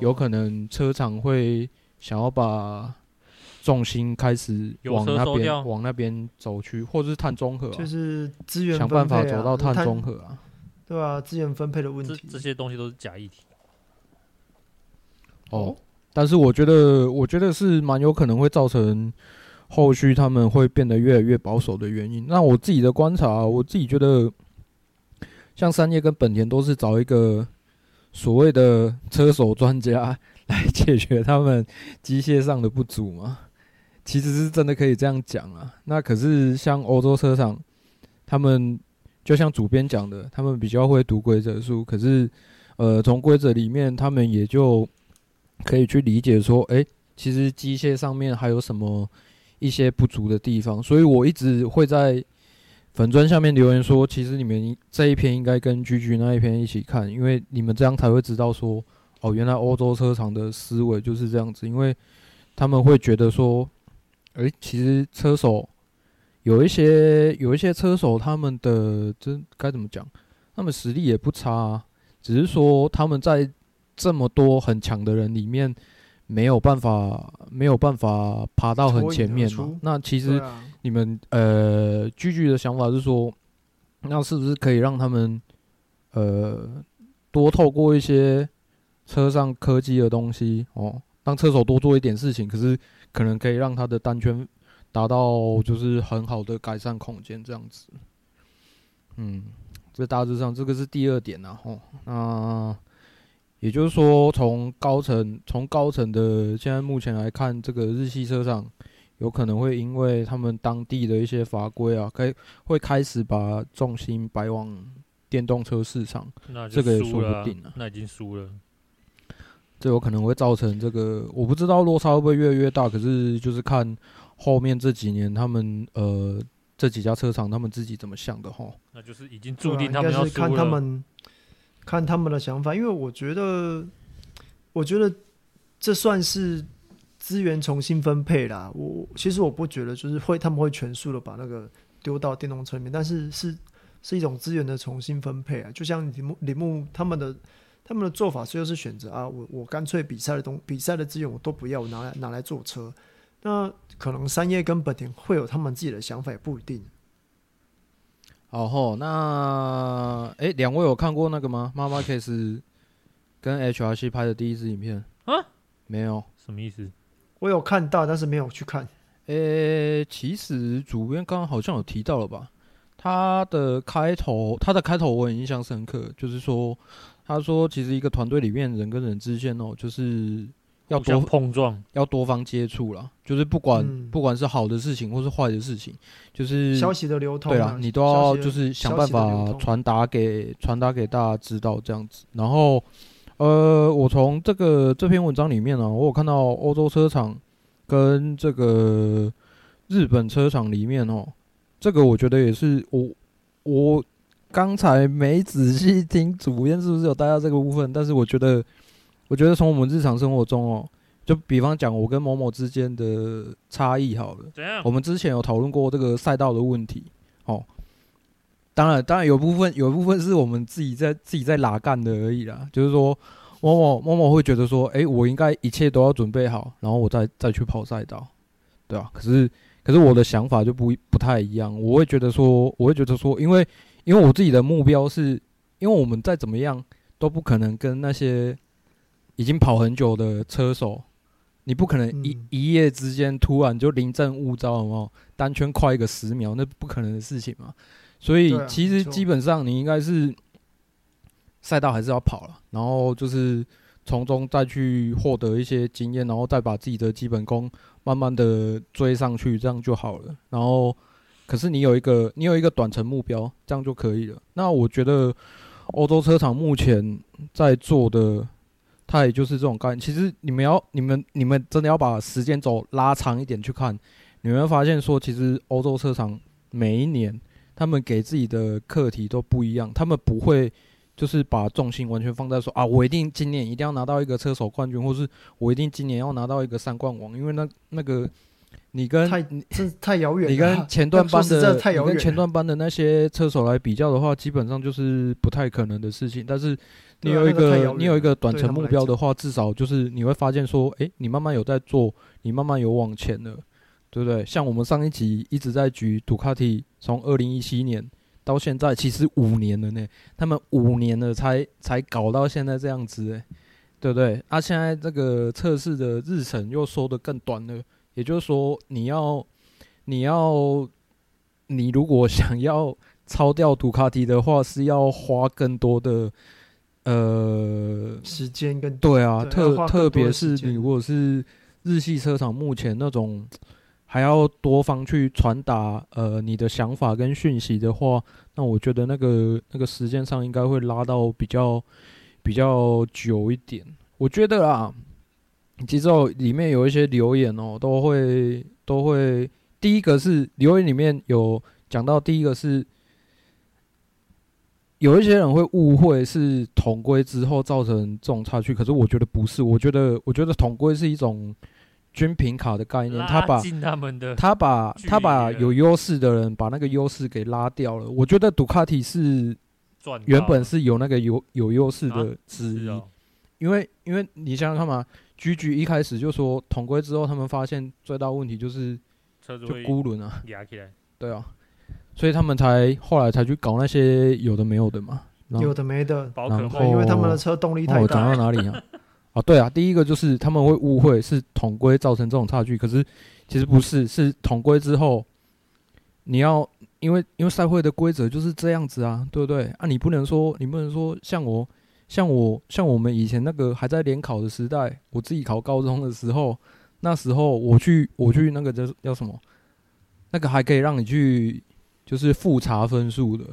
[0.00, 1.68] 有可能车厂会
[1.98, 2.94] 想要把
[3.62, 10.38] 重心开始往那边往那边走去，或者是碳中和，就是资源想办法走到碳中和啊。
[10.88, 13.42] 对啊，资源分配的问题，这这些东西都是假议题。
[15.50, 15.76] 哦，
[16.14, 19.12] 但是我觉得，我觉得是蛮有可能会造成
[19.68, 22.26] 后续他们会变得越来越保守的原因。
[22.26, 24.32] 那我自己的观察，我自己觉得，
[25.54, 27.46] 像三叶跟本田都是找一个
[28.10, 31.66] 所谓的车手专家来解决他们
[32.02, 33.40] 机械上的不足嘛。
[34.06, 35.74] 其实是真的可以这样讲啊。
[35.84, 37.58] 那可是像欧洲车厂，
[38.24, 38.80] 他们
[39.28, 42.30] 就像主编讲的，他们比较会读规则书，可是
[42.76, 44.88] 呃，从规则里面，他们也就
[45.64, 49.06] 可以去理解说，诶，其实机械上面还有什么。
[49.60, 52.24] 一些不足的地方，所以我一直会在
[52.94, 58.80] 粉砖下面留言说，其实你们这一篇应该跟 GG 那一篇一起看，因为你们这样才会知道说，
[59.20, 61.92] 哦，原来欧洲车厂的思维就是这样子，因为
[62.54, 63.68] 他们会觉得说，
[64.34, 65.68] 诶，其实车手
[66.48, 70.06] 有一些有一些车手，他们的这该怎么讲？
[70.56, 71.84] 他们实力也不差啊，
[72.22, 73.50] 只是说他们在
[73.94, 75.74] 这么多很强的人里面。
[76.30, 79.78] 没有办法，没有办法爬到很前面嘛。
[79.80, 80.38] 那其实
[80.82, 83.32] 你们、啊、呃句句的想法是说，
[84.02, 85.40] 那是不是可以让他们
[86.12, 86.68] 呃
[87.30, 88.46] 多透过一些
[89.06, 92.78] 车上科技的东西哦，让车手多做一点事情，可是
[93.10, 94.46] 可能可以让他的单圈
[94.92, 97.86] 达到就是很好的改善空间这样子。
[99.16, 99.44] 嗯，
[99.92, 101.54] 这大致上这个是第二点啊。
[101.54, 102.76] 后，那。
[103.60, 108.64] 也就是说，从高层从高层的现在目前来看，这个日系车厂
[109.16, 112.32] 有可能会因为他们当地的一些法规啊，开
[112.66, 114.72] 会开始把重心摆往
[115.28, 116.32] 电动车市场，
[116.70, 117.72] 这个也说不定啊。
[117.74, 118.48] 那已经输了，
[119.80, 122.88] 这有可能会造成这个，我不知道落差会不会越来越大。
[122.88, 123.84] 可是就是看
[124.38, 126.40] 后面这几年他们呃
[126.78, 128.72] 这几家车厂他们自己怎么想的哈。
[128.92, 131.02] 那就是已经注定他们要输了。
[131.84, 133.82] 看他们的想法，因为我觉得，
[134.74, 135.10] 我觉得
[135.80, 136.62] 这算是
[137.18, 138.70] 资源重新分配啦。
[138.74, 141.66] 我其实我不觉得就是会他们会全速的把那个
[142.02, 143.56] 丢到电动车里面，但是是
[144.02, 145.70] 是一种资源的重新分配啊。
[145.72, 147.34] 就像铃木铃木他们的
[147.82, 152.92] 他们的做法，最后是选择啊，我我干脆比赛的东比赛的资源我都不要，我拿来拿来做车。
[153.42, 156.84] 那可能三叶跟本田会有他们自己的想法，也不一定。
[158.50, 161.70] 好吼，那哎，两位有看过那个吗？
[161.74, 162.62] 妈妈 case
[163.40, 165.34] 跟 HRC 拍的第一支影片啊？
[165.86, 166.90] 没有，什么意思？
[167.40, 168.88] 我有看到，但是没有去看。
[169.26, 172.50] 诶，其实主编刚刚好像有提到了吧？
[172.96, 176.76] 他的开头，他的开头我很印象深刻，就是说，
[177.24, 180.48] 他说其实一个团队里面人跟人之间哦，就是。
[180.88, 185.94] 要多碰撞，要多方接触啦，就是不管、嗯、不管是好的事情或是坏的事情，
[186.32, 192.24] 就是消息的流通、啊，对啊，你都要就是想办法传达给传达给大家知道这样子。
[192.32, 192.82] 然后，
[193.36, 197.36] 呃，我从这个这篇文章里面呢、啊，我有看到欧洲车厂
[197.86, 199.30] 跟这个
[199.88, 201.26] 日本车厂里面哦，
[201.78, 203.08] 这个我觉得也是我
[203.64, 204.02] 我
[204.50, 208.64] 刚才没仔细听主编是不是有带到这个部分，但是我觉得。
[209.28, 210.88] 我觉得从我们日常生活中哦，
[211.24, 214.80] 就比方讲我跟某某之间的差异好了，怎样？
[214.84, 217.04] 我们之前有讨论过这个赛道的问题，
[217.44, 217.62] 哦，
[218.72, 222.66] 当然，当然有部分有部分是我们自己在自己在拉干的而已啦。
[222.72, 223.16] 就是说，
[223.60, 228.26] 某某某某会觉得说，哎，我应该一切都要准备好，然后我再再去跑赛道，
[228.86, 229.10] 对吧？
[229.12, 229.50] 可是
[229.82, 233.66] 可是我的想法就不不太一样，我会觉得说，我会觉得说，因为
[234.04, 235.38] 因为我自己的目标是，
[235.80, 236.82] 因为我们再怎么样
[237.18, 238.56] 都不可能跟那些。
[239.38, 241.00] 已经跑很久的车手，
[241.62, 245.12] 你不可能一、嗯、一夜之间突然就临阵误招，有没有？
[245.36, 247.72] 单圈快一个十秒，那不可能的事情嘛。
[248.18, 250.34] 所以其实基本上你应该是
[251.62, 253.64] 赛道还是要跑了，然后就是
[254.04, 257.70] 从中再去获得一些经验，然后再把自己的基本功
[258.02, 260.36] 慢慢的追上去，这样就好了。
[260.50, 260.96] 然后，
[261.46, 264.42] 可是你有一个你有一个短程目标，这样就可以了。
[264.54, 265.32] 那我觉得
[265.92, 267.20] 欧洲车厂目前
[267.54, 268.48] 在做的。
[269.08, 269.98] 它也就是这种概念。
[269.98, 273.98] 其实你们要、你们、你们真的要把时间轴拉长一点去看，
[274.42, 276.38] 你们会发现说，其实欧洲车厂
[276.70, 277.40] 每一年
[277.74, 279.90] 他们给自己的课题都不一样。
[279.94, 280.70] 他们不会
[281.16, 287.36] 就是把重心完全放在说啊，我一定今年一定要拿到一个车手冠军，或是我一定今年要拿到一个三冠王。
[287.36, 288.28] 因为那那个
[288.92, 296.44] 你跟太这太遥远，你跟前段班的你跟前段班的那些车手来比较的话，基本上就是不太可能的事情。
[296.46, 296.76] 但是
[297.22, 303.58] 你有一个，那个、你有一个短程目标的话，至少就是你会发现说，诶、欸，你慢慢有在做，你慢慢有往前了，
[304.10, 304.44] 对不对？
[304.44, 308.08] 像我们上一集一直在举杜卡迪，从二零一七年
[308.44, 310.06] 到现在，其实五年了呢。
[310.36, 313.42] 他们五年了才才搞到现在这样子，诶，
[313.98, 314.40] 对不对？
[314.48, 317.82] 啊，现在这个测试的日程又缩得更短了，
[318.14, 319.44] 也就是说，你要
[320.04, 320.88] 你要
[321.66, 322.96] 你如果想要
[323.26, 326.32] 超掉杜卡迪的话，是要花更多的
[327.08, 331.42] 呃时间跟对啊，对特特别是你如果是
[331.84, 333.48] 日系车厂目前那种
[334.04, 338.22] 还要多方去传达呃你的想法跟讯息的话，
[338.56, 341.82] 那我觉得那个那个时间上应该会拉到比较
[342.42, 343.82] 比较久一点。
[344.18, 344.92] 我觉得啊，
[345.86, 349.48] 其实哦里面有一些留言哦，都会都会
[349.80, 352.84] 第一个是留言里面有讲到，第一个是
[354.98, 361.54] 有一些人会误会是统规之后造成这种差距，可是我觉得不是，我觉得我觉得统规是一种。
[362.10, 368.10] 均品卡的概念，他把他们的他把他把有优势的人把那个优势给拉掉了。
[368.10, 369.56] 我觉得杜卡迪是
[370.24, 373.02] 原本是有那个有有优势的之一，
[373.58, 375.04] 因为因为你想想看嘛
[375.38, 378.98] ，GG 一开始就说统规之后，他们发现最大问题就是
[379.46, 380.42] 就孤轮啊，
[381.18, 381.46] 对啊，
[382.18, 388.00] 所以他们才后来才去搞那些有的没有的嘛，有的没的，然后因为他们的车动力太大。
[388.00, 388.82] 我讲到哪里啊？
[389.34, 393.04] 哦， 对啊，第一个就是他们会误会是统规造成这种差距，可是
[393.46, 395.24] 其实不是，是统规之后，
[396.24, 399.66] 你要因为因为赛会的规则就是这样子啊，对不对？
[399.78, 401.64] 啊，你不能说你不能说像我
[402.08, 406.58] 像我像我们以前那个还在联考的时代，我自己考高中的时候，
[406.98, 409.40] 那时候我去我去那个叫叫什么，
[410.32, 411.62] 那个还可以让你去
[412.08, 413.44] 就是复查分数的，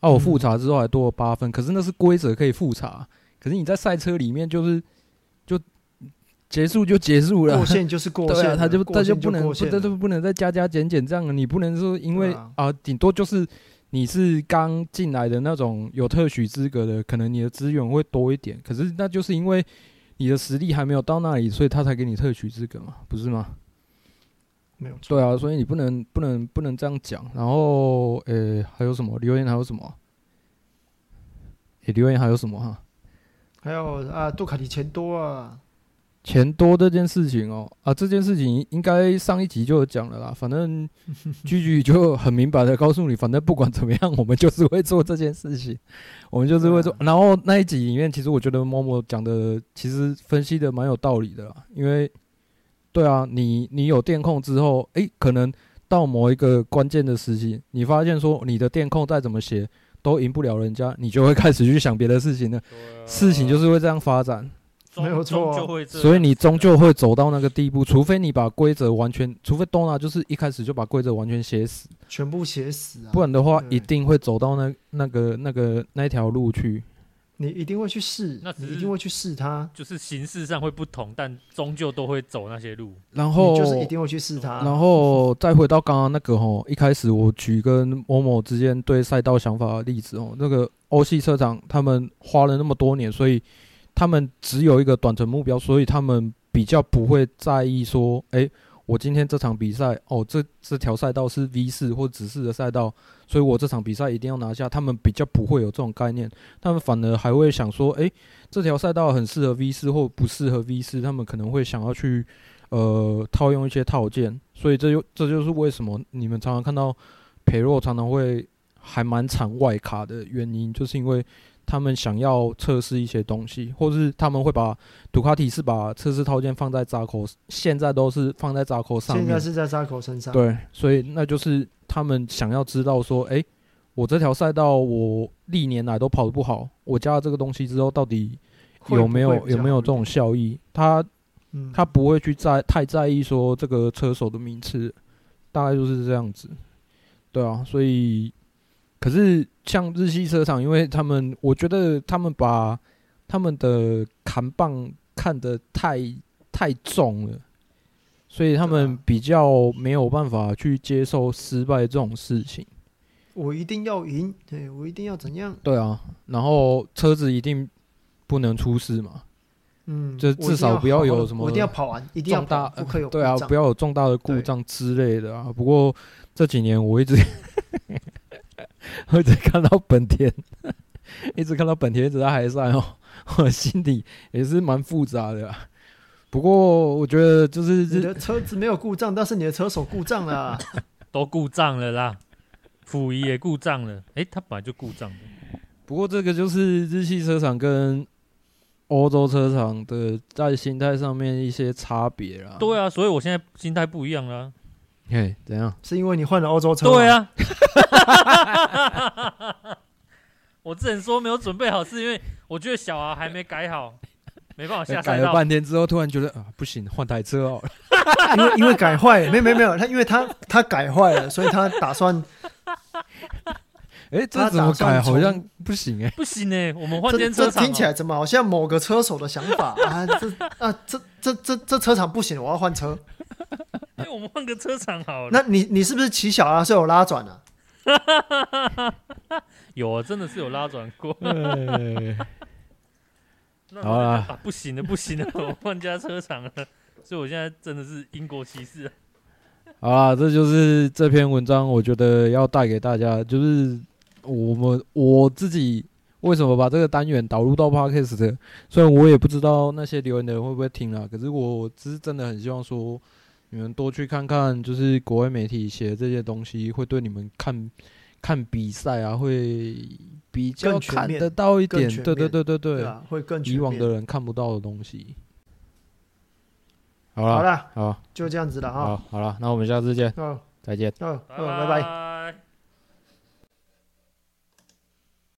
[0.00, 3.08] 啊，我复查之后还多了八分，可是那是规则可以复查。
[3.40, 4.82] 可是你在赛车里面就是
[5.46, 5.58] 就
[6.50, 13.46] 结束就结束了，过 线就是过线，对啊，他就他就不能不他就不能再加加减减这样，你不能说因为啊，顶多就是
[13.88, 18.60] 你是刚进来的那种有特许资格的，可能你的资源会多一点。
[18.62, 19.64] 可是那就是因为
[20.18, 23.54] 你的实力还没有到那里，所以他才给你特许资格嘛，不是吗？
[24.78, 27.24] 没有错，对啊，所以你不能不能不能这样讲。
[27.34, 29.46] 然后诶，还有什么留言？
[29.46, 29.94] 还有什么？
[31.86, 32.82] 诶，留言还有什么哈？
[33.62, 35.58] 还有啊，杜卡迪钱多啊，
[36.22, 40.32] 钱多这件事情哦，啊，这件事情应该上一集就有讲了啦。
[40.34, 40.88] 反正
[41.44, 45.78] 句句就很明白的告诉你，反正不管怎么样，我们就是会做这件事情，
[46.30, 46.94] 我们就是会做。
[47.00, 52.10] 然后那一集里面，其实我觉得 Momo 讲的其实分析的蛮有道理的啦，因为
[52.96, 55.52] 对啊，你你有电控之后，诶，可能
[55.86, 59.68] 到某一个关键的时期，你发现说你的电控再怎么写。
[60.02, 62.60] 都赢不了人家，你就会开始去想别的事情了。
[63.06, 64.48] 事情就是会这样发展，
[64.98, 65.52] 没有错。
[65.84, 76.84] 所以你终究会走到那个地步，除非你把规则完全，除非 Dorna 就是一开始就把规则完全写死，全部写死啊，不然的话一定会走到那那个那个那条路去。
[77.38, 82.94] 你一定会去试，那你一定会去试它，就是形式上会不同，但终究都会走那些路。
[83.12, 84.62] 然后就是一定会去试它。
[84.62, 93.42] 然后再回到刚刚那个吼，一开始我举跟某某之间对赛道想法的例子哦，那个欧系车厂他们花了那么多年，所以
[93.94, 98.48] 他们只有一个短程目标，所以他们比较不会在意说，哎。
[98.86, 102.92] 我今天这场比赛，哦，这这条赛道是 V 四或指示的赛道，
[103.26, 104.68] 所以我这场比赛一定要拿下。
[104.68, 106.30] 他们比较不会有这种概念，
[106.60, 108.10] 他们反而还会想说，诶，
[108.50, 112.24] 这条赛道很适合 V 四或不适合 V 四，他们可能会想要去
[112.68, 114.40] 呃套用一些套件。
[114.54, 116.96] 所以这就这就是为什么你们常常看到
[117.44, 121.24] 培若常常会还蛮惨外卡的原因，就是因为。
[121.66, 124.76] 他们想要测试一些东西，或是他们会把
[125.10, 129.26] 杜卡迪是把测试套件放在扎口，现在都是放在扎口上面。
[129.26, 130.32] 现在是在扎口身上。
[130.32, 133.44] 对，所以那就是他们想要知道说，哎，
[133.94, 138.38] 我这条赛道我历年来都跑得不好，我加了这个东西之后，到底
[138.90, 140.56] 有没有有没有这种效益？
[140.72, 141.04] 他
[141.74, 144.94] 他不会去在太在意说这个车手的名次，
[145.50, 146.48] 大概就是这样子。
[147.32, 148.32] 对啊，所以。
[148.98, 152.78] 可是像日系车厂，因为他们，我觉得他们把
[153.28, 156.00] 他们的扛棒看得太
[156.50, 157.38] 太重了，
[158.28, 162.66] 所以他们比较没有办法去接受失败这种事情。
[163.34, 165.54] 我一定要赢，对，我一定要怎样？
[165.62, 167.68] 对啊，然后车子一定
[168.26, 169.22] 不能出事嘛。
[169.84, 175.52] 嗯，就至少不要有什么，我一定要跑完，一定要重大，不可以有对啊，不要有重大的故障之类的啊。
[175.52, 175.94] 不过
[176.34, 177.14] 这几年我一直。
[179.08, 180.32] 我一直看到本田，
[181.34, 182.96] 一直看到本田一直在海上哦，
[183.38, 185.54] 我心里也是蛮复杂的。
[186.30, 190.58] 不过我觉得就是你的车子没有故障，但是你的车手故障了，
[191.10, 192.16] 都故障了啦，
[192.84, 194.02] 溥仪也故障了。
[194.14, 195.16] 诶，他本来就故障的。
[195.86, 198.06] 不过这个就是日系车厂跟
[198.88, 202.56] 欧洲车厂的在心态上面一些差别啦。
[202.58, 204.52] 对啊，所以我现在心态不一样啦。
[205.08, 205.72] 嘿，怎样？
[205.82, 206.90] 是因为你换了欧洲车？
[206.90, 207.28] 对啊。
[210.62, 213.94] 我之前说没有准备好，是因为我觉得小啊还没改好，
[214.56, 215.18] 没办法下赛道。
[215.18, 217.62] 改了半天之后，突然觉得啊，不行，换台车哦。
[218.36, 222.22] 因为因为改坏了，没有没有没有，他因为他他改坏了，所以他打算。
[224.10, 225.00] 哎、欸，这怎么改？
[225.00, 230.06] 好像不行哎、欸， 不行哎、欸，我们换间车厂、听起来怎么好像某个车手的想法啊？
[230.06, 232.96] 这啊这这这这车厂不行，我要换车。
[233.96, 235.30] 哎、欸，我们换个车厂好了。
[235.32, 236.62] 那你你是不是骑小啊？
[236.62, 237.42] 是有拉转啊？
[239.74, 241.12] 有啊，真的是有拉转过。
[243.82, 246.50] 好了、啊，不行了，不行了，我换家车厂了。
[247.02, 248.90] 所以我现在真的是英国骑士。
[249.80, 253.76] 好啦，这就是这篇文章，我觉得要带给大家，就是。
[254.26, 255.84] 我们我自己
[256.20, 258.36] 为什么把这个单元导入到 Podcast 的？
[258.68, 263.00] 虽然我也不知道那些留言的人会不会听啊，可是我只是真的很希望说，
[263.50, 267.70] 你们多去看看，就是国外媒体写的这些东西，会对你们看
[268.20, 269.76] 看比赛啊，会
[270.32, 271.88] 比较看得到一点。
[272.02, 275.14] 对对对对对，会更以往的人看不到的东西。
[277.14, 278.86] 好了，好了，好，就这样子了哈。
[278.86, 280.12] 好，好了，那我们下次见。
[280.16, 280.92] 嗯，再见。
[281.00, 282.15] 嗯嗯，拜拜。